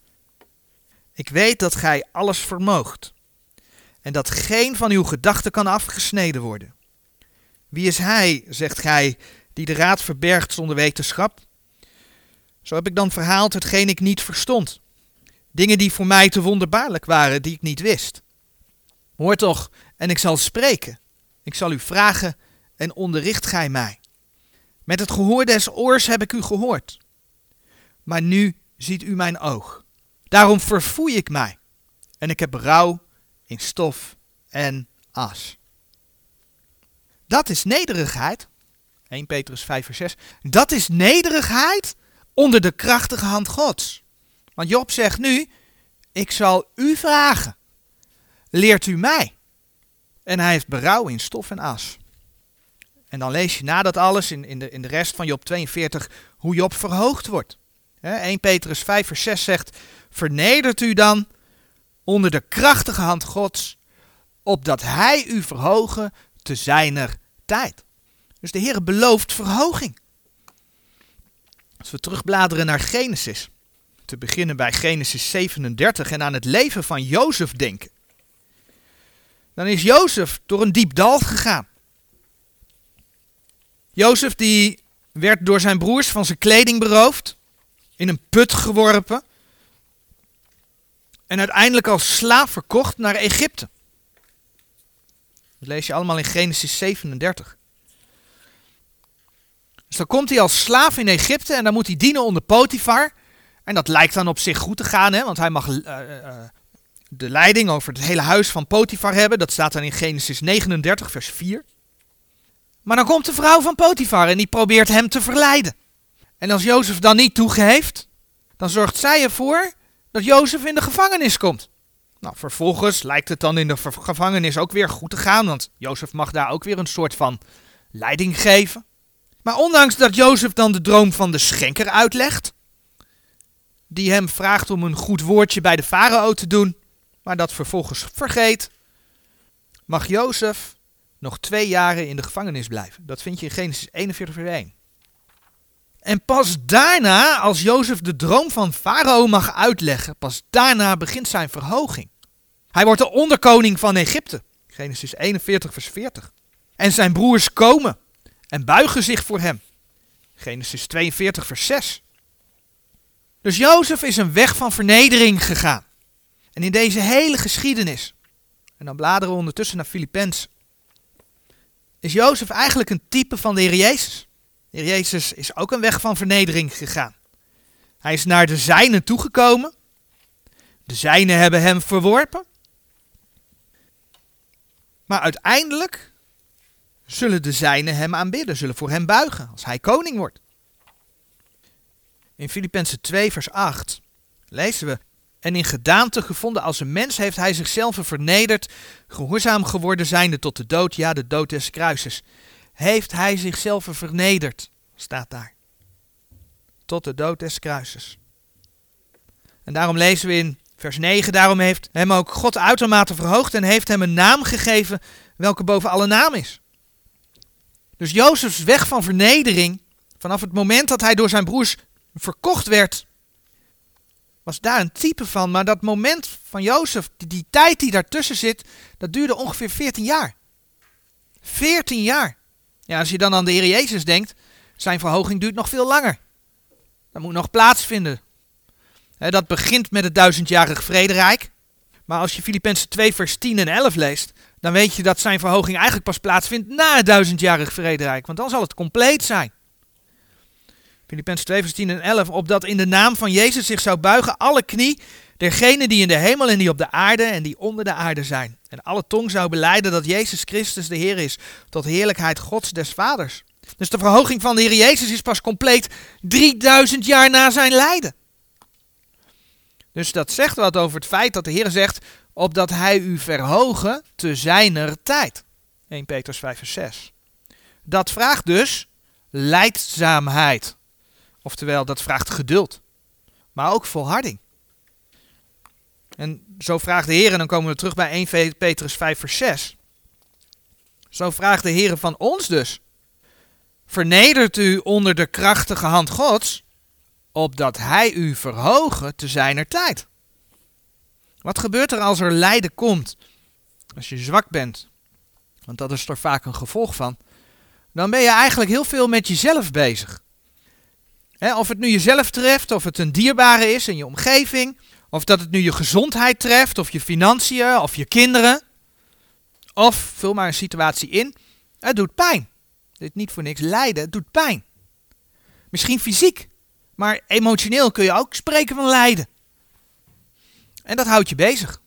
Ik 1.12 1.28
weet 1.28 1.58
dat 1.58 1.74
gij 1.74 2.04
alles 2.12 2.38
vermoogt 2.38 3.14
en 4.00 4.12
dat 4.12 4.30
geen 4.30 4.76
van 4.76 4.90
uw 4.90 5.04
gedachten 5.04 5.50
kan 5.50 5.66
afgesneden 5.66 6.42
worden. 6.42 6.74
Wie 7.68 7.86
is 7.86 7.98
hij, 7.98 8.44
zegt 8.48 8.78
gij, 8.78 9.18
die 9.52 9.64
de 9.64 9.74
raad 9.74 10.02
verbergt 10.02 10.52
zonder 10.52 10.76
wetenschap? 10.76 11.40
Zo 12.62 12.74
heb 12.74 12.86
ik 12.86 12.94
dan 12.94 13.10
verhaald 13.10 13.52
hetgeen 13.52 13.88
ik 13.88 14.00
niet 14.00 14.22
verstond. 14.22 14.80
Dingen 15.56 15.78
die 15.78 15.92
voor 15.92 16.06
mij 16.06 16.28
te 16.28 16.42
wonderbaarlijk 16.42 17.04
waren, 17.04 17.42
die 17.42 17.52
ik 17.52 17.62
niet 17.62 17.80
wist. 17.80 18.22
Hoor 19.16 19.36
toch, 19.36 19.70
en 19.96 20.10
ik 20.10 20.18
zal 20.18 20.36
spreken. 20.36 21.00
Ik 21.42 21.54
zal 21.54 21.72
u 21.72 21.78
vragen 21.78 22.36
en 22.76 22.94
onderricht 22.94 23.46
gij 23.46 23.68
mij. 23.68 24.00
Met 24.84 25.00
het 25.00 25.10
gehoor 25.10 25.44
des 25.44 25.70
oors 25.70 26.06
heb 26.06 26.22
ik 26.22 26.32
u 26.32 26.42
gehoord. 26.42 26.98
Maar 28.02 28.22
nu 28.22 28.56
ziet 28.76 29.02
u 29.02 29.14
mijn 29.14 29.38
oog. 29.38 29.84
Daarom 30.24 30.60
verfoei 30.60 31.16
ik 31.16 31.28
mij. 31.28 31.58
En 32.18 32.30
ik 32.30 32.40
heb 32.40 32.50
berouw 32.50 33.02
in 33.46 33.58
stof 33.58 34.16
en 34.48 34.88
as. 35.10 35.58
Dat 37.26 37.48
is 37.48 37.64
nederigheid. 37.64 38.48
1 39.08 39.26
Petrus 39.26 39.62
5 39.62 39.84
vers 39.84 39.98
6. 39.98 40.16
Dat 40.42 40.72
is 40.72 40.88
nederigheid 40.88 41.96
onder 42.34 42.60
de 42.60 42.72
krachtige 42.72 43.24
hand 43.24 43.48
Gods. 43.48 44.04
Want 44.56 44.68
Job 44.68 44.90
zegt 44.90 45.18
nu, 45.18 45.48
ik 46.12 46.30
zal 46.30 46.70
u 46.74 46.96
vragen. 46.96 47.56
Leert 48.50 48.86
u 48.86 48.96
mij. 48.96 49.36
En 50.22 50.40
hij 50.40 50.50
heeft 50.50 50.68
berouw 50.68 51.08
in 51.08 51.20
stof 51.20 51.50
en 51.50 51.58
as. 51.58 51.96
En 53.08 53.18
dan 53.18 53.30
lees 53.30 53.58
je 53.58 53.64
na 53.64 53.82
dat 53.82 53.96
alles 53.96 54.30
in, 54.30 54.44
in, 54.44 54.58
de, 54.58 54.70
in 54.70 54.82
de 54.82 54.88
rest 54.88 55.16
van 55.16 55.26
Job 55.26 55.44
42 55.44 56.10
hoe 56.36 56.54
Job 56.54 56.74
verhoogd 56.74 57.26
wordt. 57.26 57.58
1 58.00 58.40
Petrus 58.40 58.78
5 58.78 59.06
vers 59.06 59.22
6 59.22 59.44
zegt, 59.44 59.76
vernedert 60.10 60.80
u 60.80 60.92
dan 60.92 61.26
onder 62.04 62.30
de 62.30 62.40
krachtige 62.40 63.00
hand 63.00 63.24
Gods, 63.24 63.78
opdat 64.42 64.82
Hij 64.82 65.24
u 65.24 65.42
verhogen 65.42 66.12
te 66.42 66.54
zijner 66.54 67.16
tijd. 67.44 67.84
Dus 68.40 68.50
de 68.50 68.58
Heer 68.58 68.82
belooft 68.82 69.32
verhoging. 69.32 69.98
Als 71.76 71.90
we 71.90 71.98
terugbladeren 71.98 72.66
naar 72.66 72.80
Genesis, 72.80 73.50
te 74.06 74.16
beginnen 74.16 74.56
bij 74.56 74.72
Genesis 74.72 75.30
37 75.30 76.10
en 76.10 76.22
aan 76.22 76.32
het 76.32 76.44
leven 76.44 76.84
van 76.84 77.02
Jozef 77.02 77.52
denken, 77.52 77.90
dan 79.54 79.66
is 79.66 79.82
Jozef 79.82 80.40
door 80.46 80.62
een 80.62 80.72
diep 80.72 80.94
dal 80.94 81.18
gegaan. 81.18 81.68
Jozef 83.92 84.34
die 84.34 84.78
werd 85.12 85.46
door 85.46 85.60
zijn 85.60 85.78
broers 85.78 86.08
van 86.08 86.24
zijn 86.24 86.38
kleding 86.38 86.78
beroofd, 86.78 87.36
in 87.96 88.08
een 88.08 88.20
put 88.28 88.52
geworpen 88.52 89.22
en 91.26 91.38
uiteindelijk 91.38 91.86
als 91.86 92.16
slaaf 92.16 92.50
verkocht 92.50 92.98
naar 92.98 93.14
Egypte. 93.14 93.68
Dat 95.58 95.68
lees 95.68 95.86
je 95.86 95.92
allemaal 95.92 96.18
in 96.18 96.24
Genesis 96.24 96.78
37. 96.78 97.56
Dus 99.88 99.96
dan 99.96 100.06
komt 100.06 100.28
hij 100.28 100.40
als 100.40 100.60
slaaf 100.60 100.98
in 100.98 101.08
Egypte 101.08 101.54
en 101.54 101.64
dan 101.64 101.72
moet 101.72 101.86
hij 101.86 101.96
dienen 101.96 102.24
onder 102.24 102.42
Potifar. 102.42 103.12
En 103.66 103.74
dat 103.74 103.88
lijkt 103.88 104.14
dan 104.14 104.28
op 104.28 104.38
zich 104.38 104.58
goed 104.58 104.76
te 104.76 104.84
gaan, 104.84 105.12
hè, 105.12 105.24
want 105.24 105.36
hij 105.36 105.50
mag 105.50 105.68
uh, 105.68 105.76
uh, 105.76 105.94
de 107.08 107.30
leiding 107.30 107.70
over 107.70 107.92
het 107.92 108.02
hele 108.02 108.20
huis 108.20 108.48
van 108.48 108.66
Potifar 108.66 109.14
hebben. 109.14 109.38
Dat 109.38 109.52
staat 109.52 109.72
dan 109.72 109.82
in 109.82 109.92
Genesis 109.92 110.40
39, 110.40 111.10
vers 111.10 111.26
4. 111.26 111.64
Maar 112.82 112.96
dan 112.96 113.06
komt 113.06 113.24
de 113.24 113.32
vrouw 113.32 113.60
van 113.60 113.74
Potifar 113.74 114.28
en 114.28 114.36
die 114.36 114.46
probeert 114.46 114.88
hem 114.88 115.08
te 115.08 115.20
verleiden. 115.20 115.74
En 116.38 116.50
als 116.50 116.62
Jozef 116.62 116.98
dan 116.98 117.16
niet 117.16 117.34
toegeeft, 117.34 118.08
dan 118.56 118.70
zorgt 118.70 118.96
zij 118.96 119.22
ervoor 119.22 119.72
dat 120.10 120.24
Jozef 120.24 120.64
in 120.64 120.74
de 120.74 120.82
gevangenis 120.82 121.36
komt. 121.36 121.68
Nou, 122.20 122.34
vervolgens 122.36 123.02
lijkt 123.02 123.28
het 123.28 123.40
dan 123.40 123.58
in 123.58 123.68
de 123.68 123.76
gevangenis 123.76 124.58
ook 124.58 124.72
weer 124.72 124.88
goed 124.88 125.10
te 125.10 125.16
gaan, 125.16 125.46
want 125.46 125.70
Jozef 125.78 126.12
mag 126.12 126.30
daar 126.30 126.50
ook 126.50 126.64
weer 126.64 126.78
een 126.78 126.86
soort 126.86 127.14
van 127.14 127.40
leiding 127.90 128.40
geven. 128.40 128.84
Maar 129.42 129.56
ondanks 129.56 129.96
dat 129.96 130.14
Jozef 130.14 130.52
dan 130.52 130.72
de 130.72 130.80
droom 130.80 131.12
van 131.12 131.32
de 131.32 131.38
schenker 131.38 131.88
uitlegt, 131.88 132.52
die 133.88 134.12
hem 134.12 134.28
vraagt 134.28 134.70
om 134.70 134.82
een 134.82 134.96
goed 134.96 135.20
woordje 135.20 135.60
bij 135.60 135.76
de 135.76 135.82
farao 135.82 136.32
te 136.32 136.46
doen, 136.46 136.76
maar 137.22 137.36
dat 137.36 137.52
vervolgens 137.52 138.06
vergeet, 138.12 138.70
mag 139.84 140.06
Jozef 140.06 140.74
nog 141.18 141.38
twee 141.38 141.68
jaren 141.68 142.08
in 142.08 142.16
de 142.16 142.22
gevangenis 142.22 142.66
blijven. 142.66 143.06
Dat 143.06 143.22
vind 143.22 143.40
je 143.40 143.46
in 143.46 143.52
Genesis 143.52 143.88
41 143.92 144.34
vers 144.34 144.48
1. 144.48 144.74
En 146.00 146.24
pas 146.24 146.56
daarna, 146.60 147.38
als 147.38 147.62
Jozef 147.62 148.00
de 148.00 148.16
droom 148.16 148.50
van 148.50 148.72
Farao 148.72 149.26
mag 149.26 149.54
uitleggen, 149.54 150.16
pas 150.16 150.42
daarna 150.50 150.96
begint 150.96 151.28
zijn 151.28 151.48
verhoging. 151.48 152.08
Hij 152.70 152.84
wordt 152.84 153.00
de 153.00 153.10
onderkoning 153.10 153.78
van 153.78 153.96
Egypte. 153.96 154.42
Genesis 154.66 155.16
41, 155.16 155.72
vers 155.72 155.86
40. 155.86 156.32
En 156.76 156.92
zijn 156.92 157.12
broers 157.12 157.52
komen 157.52 157.98
en 158.48 158.64
buigen 158.64 159.02
zich 159.02 159.24
voor 159.24 159.40
hem. 159.40 159.60
Genesis 160.34 160.86
42, 160.86 161.46
vers 161.46 161.66
6. 161.66 162.02
Dus 163.40 163.56
Jozef 163.56 164.02
is 164.02 164.16
een 164.16 164.32
weg 164.32 164.56
van 164.56 164.72
vernedering 164.72 165.44
gegaan. 165.44 165.84
En 166.52 166.62
in 166.62 166.72
deze 166.72 167.00
hele 167.00 167.38
geschiedenis, 167.38 168.14
en 168.76 168.86
dan 168.86 168.96
bladeren 168.96 169.34
we 169.34 169.40
ondertussen 169.40 169.76
naar 169.76 169.86
Filippenzen, 169.86 170.50
is 172.00 172.12
Jozef 172.12 172.50
eigenlijk 172.50 172.90
een 172.90 173.02
type 173.08 173.36
van 173.36 173.54
de 173.54 173.60
Heer 173.60 173.74
Jezus. 173.74 174.28
De 174.70 174.78
Heer 174.78 174.86
Jezus 174.86 175.32
is 175.32 175.56
ook 175.56 175.72
een 175.72 175.80
weg 175.80 176.00
van 176.00 176.16
vernedering 176.16 176.76
gegaan. 176.76 177.14
Hij 177.98 178.12
is 178.12 178.24
naar 178.24 178.46
de 178.46 178.56
zijnen 178.56 179.04
toegekomen. 179.04 179.74
De 180.84 180.94
zijnen 180.94 181.38
hebben 181.38 181.62
hem 181.62 181.82
verworpen. 181.82 182.44
Maar 185.04 185.20
uiteindelijk 185.20 186.12
zullen 187.06 187.42
de 187.42 187.52
zijnen 187.52 187.96
hem 187.96 188.14
aanbidden, 188.14 188.56
zullen 188.56 188.74
voor 188.74 188.90
hem 188.90 189.06
buigen 189.06 189.48
als 189.52 189.64
hij 189.64 189.78
koning 189.78 190.16
wordt. 190.16 190.40
In 192.36 192.48
Filippenzen 192.48 193.00
2 193.00 193.32
vers 193.32 193.50
8 193.50 194.00
lezen 194.48 194.86
we 194.86 194.98
en 195.40 195.56
in 195.56 195.64
gedaante 195.64 196.22
gevonden 196.22 196.62
als 196.62 196.80
een 196.80 196.92
mens 196.92 197.16
heeft 197.16 197.36
hij 197.36 197.54
zichzelf 197.54 197.98
vernederd, 198.00 198.72
gehoorzaam 199.08 199.64
geworden 199.64 200.06
zijnde 200.06 200.38
tot 200.38 200.56
de 200.56 200.66
dood, 200.66 200.94
ja 200.94 201.12
de 201.12 201.26
dood 201.26 201.48
des 201.48 201.70
kruises. 201.70 202.22
Heeft 202.72 203.12
hij 203.12 203.36
zichzelf 203.36 203.86
vernederd, 203.90 204.70
staat 204.94 205.30
daar. 205.30 205.54
Tot 206.84 207.04
de 207.04 207.14
dood 207.14 207.38
des 207.38 207.58
kruises. 207.58 208.18
En 209.64 209.72
daarom 209.72 209.96
lezen 209.96 210.28
we 210.28 210.34
in 210.34 210.58
vers 210.76 210.98
9, 210.98 211.32
daarom 211.32 211.60
heeft 211.60 211.88
hem 211.92 212.12
ook 212.12 212.30
God 212.30 212.58
uitermate 212.58 213.14
verhoogd 213.14 213.54
en 213.54 213.62
heeft 213.62 213.88
hem 213.88 214.02
een 214.02 214.14
naam 214.14 214.42
gegeven 214.42 215.00
welke 215.36 215.64
boven 215.64 215.90
alle 215.90 216.06
naam 216.06 216.34
is. 216.34 216.60
Dus 217.96 218.10
Jozefs 218.10 218.64
weg 218.64 218.88
van 218.88 219.02
vernedering, 219.02 219.82
vanaf 220.18 220.40
het 220.40 220.52
moment 220.52 220.88
dat 220.88 221.00
hij 221.00 221.14
door 221.14 221.28
zijn 221.28 221.44
broers 221.44 221.76
verkocht 222.20 222.66
werd, 222.66 223.06
was 224.42 224.60
daar 224.60 224.80
een 224.80 224.92
type 224.92 225.26
van. 225.26 225.50
Maar 225.50 225.64
dat 225.64 225.82
moment 225.82 226.28
van 226.48 226.62
Jozef, 226.62 227.10
die, 227.16 227.28
die 227.28 227.46
tijd 227.50 227.80
die 227.80 227.90
daartussen 227.90 228.36
zit, 228.36 228.64
dat 228.98 229.12
duurde 229.12 229.36
ongeveer 229.36 229.70
14 229.70 230.04
jaar. 230.04 230.34
14 231.40 232.02
jaar. 232.02 232.36
Ja, 232.80 232.98
als 232.98 233.10
je 233.10 233.18
dan 233.18 233.34
aan 233.34 233.44
de 233.44 233.52
Heer 233.52 233.66
Jezus 233.66 234.04
denkt, 234.04 234.34
zijn 234.76 234.98
verhoging 234.98 235.40
duurt 235.40 235.54
nog 235.54 235.68
veel 235.68 235.86
langer. 235.86 236.18
Dat 237.12 237.22
moet 237.22 237.32
nog 237.32 237.50
plaatsvinden. 237.50 238.20
dat 239.18 239.46
begint 239.46 239.90
met 239.90 240.04
het 240.04 240.14
duizendjarig 240.14 240.84
vrederijk. 240.84 241.50
Maar 242.04 242.20
als 242.20 242.36
je 242.36 242.42
Filippenzen 242.42 242.88
2 242.88 243.14
vers 243.14 243.36
10 243.36 243.58
en 243.58 243.68
11 243.68 243.94
leest, 243.94 244.32
dan 244.60 244.72
weet 244.72 244.94
je 244.94 245.02
dat 245.02 245.20
zijn 245.20 245.38
verhoging 245.38 245.74
eigenlijk 245.74 246.04
pas 246.04 246.18
plaatsvindt 246.18 246.68
na 246.68 246.96
het 246.96 247.06
duizendjarig 247.06 247.72
vrederijk. 247.72 248.26
Want 248.26 248.38
dan 248.38 248.50
zal 248.50 248.60
het 248.60 248.74
compleet 248.74 249.24
zijn. 249.24 249.52
Filippenzen 251.06 251.46
2 251.46 251.60
vers 251.60 251.72
10 251.72 251.90
en 251.90 252.00
11, 252.00 252.28
opdat 252.28 252.64
in 252.64 252.76
de 252.76 252.86
naam 252.86 253.16
van 253.16 253.32
Jezus 253.32 253.66
zich 253.66 253.80
zou 253.80 253.96
buigen 253.96 254.36
alle 254.36 254.62
knie, 254.62 255.00
dergenen 255.36 255.88
die 255.88 256.02
in 256.02 256.08
de 256.08 256.16
hemel 256.16 256.50
en 256.50 256.58
die 256.58 256.68
op 256.68 256.78
de 256.78 256.90
aarde 256.90 257.22
en 257.22 257.42
die 257.42 257.58
onder 257.58 257.84
de 257.84 257.92
aarde 257.92 258.24
zijn. 258.24 258.58
En 258.68 258.82
alle 258.82 259.04
tong 259.06 259.30
zou 259.30 259.48
beleiden 259.48 259.92
dat 259.92 260.06
Jezus 260.06 260.42
Christus 260.44 260.88
de 260.88 260.96
Heer 260.96 261.18
is, 261.18 261.38
tot 261.68 261.84
heerlijkheid 261.84 262.38
Gods 262.38 262.70
des 262.70 262.90
Vaders. 262.90 263.44
Dus 263.76 263.88
de 263.88 263.98
verhoging 263.98 264.42
van 264.42 264.56
de 264.56 264.62
Heer 264.62 264.74
Jezus 264.74 265.10
is 265.10 265.20
pas 265.20 265.40
compleet 265.40 265.88
3000 266.20 267.06
jaar 267.06 267.30
na 267.30 267.50
zijn 267.50 267.72
lijden. 267.72 268.14
Dus 269.92 270.12
dat 270.12 270.32
zegt 270.32 270.56
wat 270.56 270.76
over 270.76 270.96
het 270.96 271.06
feit 271.06 271.32
dat 271.32 271.44
de 271.44 271.50
Heer 271.50 271.70
zegt, 271.70 272.04
opdat 272.32 272.70
hij 272.70 272.98
u 272.98 273.18
verhogen 273.18 274.02
te 274.14 274.34
zijner 274.34 275.02
tijd. 275.02 275.44
1 275.88 276.04
Petrus 276.04 276.38
5 276.38 276.58
vers 276.58 276.72
6. 276.72 277.12
Dat 277.82 278.10
vraagt 278.10 278.46
dus 278.46 278.88
leidzaamheid. 279.30 280.76
Oftewel, 281.46 281.84
dat 281.84 282.02
vraagt 282.02 282.30
geduld. 282.30 282.80
Maar 283.52 283.72
ook 283.72 283.86
volharding. 283.86 284.38
En 286.16 286.56
zo 286.58 286.78
vraagt 286.78 287.06
de 287.06 287.14
Heer, 287.14 287.32
en 287.32 287.38
dan 287.38 287.46
komen 287.46 287.70
we 287.70 287.76
terug 287.76 287.94
bij 287.94 288.10
1 288.10 288.56
Petrus 288.56 288.96
5 288.96 289.18
vers 289.18 289.36
6. 289.36 289.76
Zo 291.08 291.30
vraagt 291.30 291.62
de 291.62 291.70
Heer 291.70 291.96
van 291.96 292.18
ons 292.18 292.46
dus. 292.46 292.80
Vernedert 293.86 294.56
u 294.56 294.76
onder 294.76 295.14
de 295.14 295.26
krachtige 295.26 295.86
hand 295.86 296.10
Gods, 296.10 296.64
opdat 297.32 297.76
Hij 297.76 298.12
u 298.12 298.34
verhogen 298.34 299.16
te 299.16 299.28
zijner 299.28 299.66
tijd. 299.66 300.06
Wat 301.38 301.58
gebeurt 301.58 301.92
er 301.92 302.00
als 302.00 302.20
er 302.20 302.32
lijden 302.32 302.74
komt? 302.74 303.16
Als 303.96 304.08
je 304.08 304.18
zwak 304.18 304.48
bent, 304.48 304.88
want 305.64 305.78
dat 305.78 305.92
is 305.92 306.08
er 306.08 306.18
vaak 306.18 306.44
een 306.44 306.54
gevolg 306.54 306.94
van, 306.94 307.16
dan 307.92 308.10
ben 308.10 308.20
je 308.20 308.30
eigenlijk 308.30 308.70
heel 308.70 308.84
veel 308.84 309.08
met 309.08 309.28
jezelf 309.28 309.70
bezig 309.70 310.24
of 311.38 311.68
het 311.68 311.78
nu 311.78 311.88
jezelf 311.88 312.30
treft, 312.30 312.70
of 312.70 312.84
het 312.84 312.98
een 312.98 313.12
dierbare 313.12 313.72
is 313.72 313.88
in 313.88 313.96
je 313.96 314.06
omgeving, 314.06 314.78
of 315.10 315.24
dat 315.24 315.40
het 315.40 315.50
nu 315.50 315.58
je 315.58 315.72
gezondheid 315.72 316.38
treft, 316.38 316.78
of 316.78 316.90
je 316.90 317.00
financiën, 317.00 317.78
of 317.78 317.96
je 317.96 318.04
kinderen. 318.04 318.62
Of 319.74 319.94
vul 319.94 320.34
maar 320.34 320.46
een 320.46 320.54
situatie 320.54 321.08
in. 321.08 321.34
Het 321.78 321.96
doet 321.96 322.14
pijn. 322.14 322.48
Dit 322.92 323.14
niet 323.14 323.30
voor 323.30 323.42
niks 323.42 323.60
lijden, 323.60 324.02
het 324.02 324.12
doet 324.12 324.30
pijn. 324.30 324.64
Misschien 325.70 326.00
fysiek, 326.00 326.48
maar 326.94 327.20
emotioneel 327.26 327.90
kun 327.90 328.04
je 328.04 328.12
ook 328.12 328.34
spreken 328.34 328.76
van 328.76 328.86
lijden. 328.86 329.28
En 330.82 330.96
dat 330.96 331.06
houdt 331.06 331.28
je 331.28 331.34
bezig. 331.34 331.80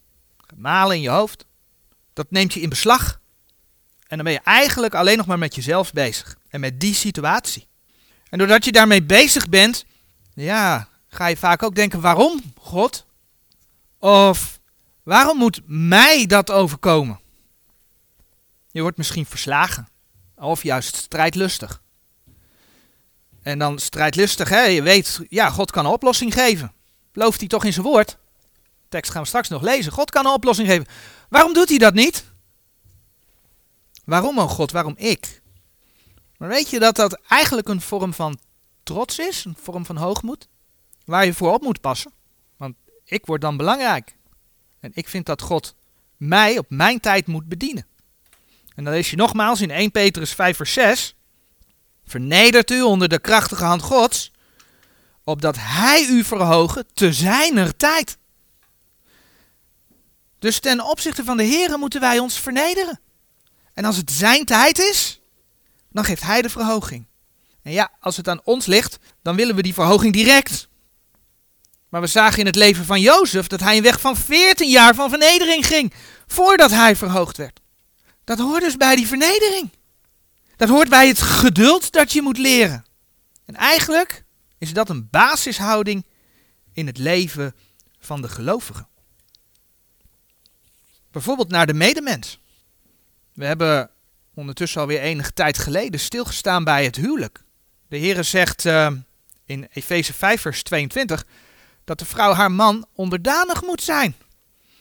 Malen 0.56 0.96
in 0.96 1.02
je 1.02 1.10
hoofd. 1.10 1.46
Dat 2.14 2.32
neemt 2.32 2.54
je 2.54 2.62
in 2.62 2.70
beslag. 2.70 3.20
En 4.08 4.16
dan 4.16 4.24
ben 4.24 4.34
je 4.34 4.42
eigenlijk 4.44 4.96
alleen 4.96 5.18
nog 5.18 5.26
maar 5.26 5.38
met 5.38 5.56
jezelf 5.56 5.94
bezig. 5.94 6.38
En 6.50 6.60
met 6.60 6.80
die 6.80 6.94
situatie. 6.94 7.69
En 8.30 8.38
doordat 8.38 8.66
je 8.66 8.72
daarmee 8.72 9.04
bezig 9.04 9.50
bent, 9.50 9.86
ja, 10.34 10.88
ga 11.08 11.28
je 11.28 11.38
vaak 11.38 11.64
ook 11.64 11.76
denken: 11.76 12.02
waarom, 12.02 12.42
God? 12.58 13.06
Of 14.00 14.60
waarom 15.04 15.38
moet 15.38 15.62
mij 15.66 16.26
dat 16.26 16.52
overkomen? 16.52 17.20
Je 18.72 18.82
wordt 18.82 18.98
misschien 18.98 19.26
verslagen, 19.26 19.88
of 20.36 20.64
juist 20.64 20.96
strijdlustig. 20.96 21.82
En 23.42 23.60
dan 23.60 23.80
strijdlustig, 23.80 24.50
hè? 24.50 24.62
je 24.62 24.82
weet, 24.82 25.20
ja, 25.30 25.50
God 25.50 25.72
kan 25.72 25.86
een 25.86 25.92
oplossing 25.92 26.34
geven. 26.34 26.74
Looft 27.14 27.40
hij 27.40 27.48
toch 27.48 27.64
in 27.64 27.74
zijn 27.74 27.86
woord? 27.86 28.18
tekst 28.90 29.12
gaan 29.12 29.22
we 29.22 29.28
straks 29.28 29.50
nog 29.50 29.62
lezen. 29.62 29.92
God 29.92 30.12
kan 30.12 30.26
een 30.26 30.32
oplossing 30.32 30.68
geven. 30.68 30.88
Waarom 31.30 31.54
doet 31.54 31.70
hij 31.70 31.78
dat 31.78 31.94
niet? 31.94 32.26
Waarom, 34.06 34.40
oh 34.40 34.50
God, 34.50 34.72
waarom 34.72 34.94
ik? 34.98 35.42
Maar 36.40 36.50
weet 36.50 36.70
je 36.70 36.80
dat 36.80 36.96
dat 36.96 37.20
eigenlijk 37.28 37.68
een 37.68 37.82
vorm 37.82 38.14
van 38.14 38.40
trots 38.84 39.20
is, 39.20 39.46
een 39.46 39.58
vorm 39.62 39.86
van 39.86 39.98
hoogmoed, 39.98 40.48
waar 41.06 41.26
je 41.26 41.34
voor 41.34 41.54
op 41.54 41.62
moet 41.62 41.82
passen? 41.82 42.12
Want 42.58 42.76
ik 43.04 43.26
word 43.26 43.42
dan 43.42 43.58
belangrijk. 43.58 44.16
En 44.80 44.92
ik 44.94 45.10
vind 45.10 45.26
dat 45.26 45.42
God 45.42 45.76
mij 46.18 46.58
op 46.58 46.66
mijn 46.70 47.00
tijd 47.00 47.28
moet 47.28 47.46
bedienen. 47.46 47.88
En 48.76 48.84
dan 48.84 48.94
lees 48.94 49.10
je 49.10 49.16
nogmaals 49.16 49.62
in 49.62 49.72
1 49.72 49.92
Petrus 49.92 50.34
5 50.34 50.58
vers 50.58 50.74
6. 50.74 51.16
Vernedert 52.06 52.72
u 52.72 52.82
onder 52.82 53.10
de 53.10 53.20
krachtige 53.20 53.64
hand 53.64 53.82
Gods, 53.82 54.32
opdat 55.24 55.56
Hij 55.60 56.08
u 56.10 56.24
verhogen 56.24 56.86
te 56.94 57.14
zijner 57.14 57.76
tijd. 57.76 58.18
Dus 60.40 60.60
ten 60.60 60.86
opzichte 60.86 61.24
van 61.24 61.38
de 61.38 61.46
Here 61.46 61.78
moeten 61.78 62.00
wij 62.00 62.20
ons 62.20 62.40
vernederen. 62.40 63.00
En 63.74 63.86
als 63.86 63.98
het 63.98 64.12
zijn 64.12 64.46
tijd 64.46 64.80
is, 64.80 65.19
dan 66.00 66.08
geeft 66.08 66.24
hij 66.24 66.42
de 66.42 66.50
verhoging. 66.50 67.08
En 67.62 67.72
ja, 67.72 67.92
als 68.00 68.18
het 68.18 68.28
aan 68.28 68.42
ons 68.44 68.66
ligt, 68.66 69.00
dan 69.22 69.36
willen 69.36 69.56
we 69.56 69.62
die 69.62 69.74
verhoging 69.74 70.14
direct. 70.14 70.68
Maar 71.90 72.02
we 72.02 72.08
zagen 72.08 72.40
in 72.40 72.46
het 72.46 72.56
leven 72.56 72.86
van 72.86 73.02
Jozef 73.02 73.48
dat 73.48 73.60
hij 73.60 73.78
een 73.78 73.84
weg 73.84 74.00
van 74.00 74.18
14 74.18 74.70
jaar 74.70 74.96
van 74.96 75.10
vernedering 75.10 75.66
ging, 75.66 75.94
voordat 76.28 76.72
hij 76.72 76.96
verhoogd 76.96 77.38
werd. 77.38 77.60
Dat 78.24 78.40
hoort 78.40 78.62
dus 78.62 78.78
bij 78.78 78.96
die 78.96 79.08
vernedering. 79.08 79.72
Dat 80.56 80.70
hoort 80.70 80.90
bij 80.90 81.08
het 81.08 81.22
geduld 81.22 81.92
dat 81.92 82.12
je 82.12 82.22
moet 82.22 82.38
leren. 82.38 82.86
En 83.46 83.56
eigenlijk 83.56 84.24
is 84.58 84.74
dat 84.74 84.90
een 84.90 85.10
basishouding 85.10 86.06
in 86.74 86.88
het 86.88 86.98
leven 86.98 87.56
van 88.00 88.22
de 88.22 88.30
gelovigen. 88.30 88.88
Bijvoorbeeld 91.12 91.50
naar 91.50 91.68
de 91.68 91.74
medemens. 91.74 92.40
We 93.34 93.46
hebben 93.46 93.92
ondertussen 94.40 94.82
alweer 94.82 95.00
enige 95.00 95.34
tijd 95.34 95.58
geleden 95.58 96.00
stilgestaan 96.00 96.64
bij 96.64 96.84
het 96.84 96.96
huwelijk. 96.96 97.44
De 97.88 97.98
Heere 97.98 98.24
zegt 98.24 98.66
uh, 98.66 98.88
in 99.46 99.68
Efeze 99.74 100.14
5 100.14 100.42
vers 100.42 100.64
22 100.64 101.26
dat 101.84 102.00
de 102.00 102.06
vrouw 102.06 102.34
haar 102.34 102.52
man 102.52 102.86
onderdanig 102.94 103.62
moet 103.62 103.82
zijn. 103.82 104.16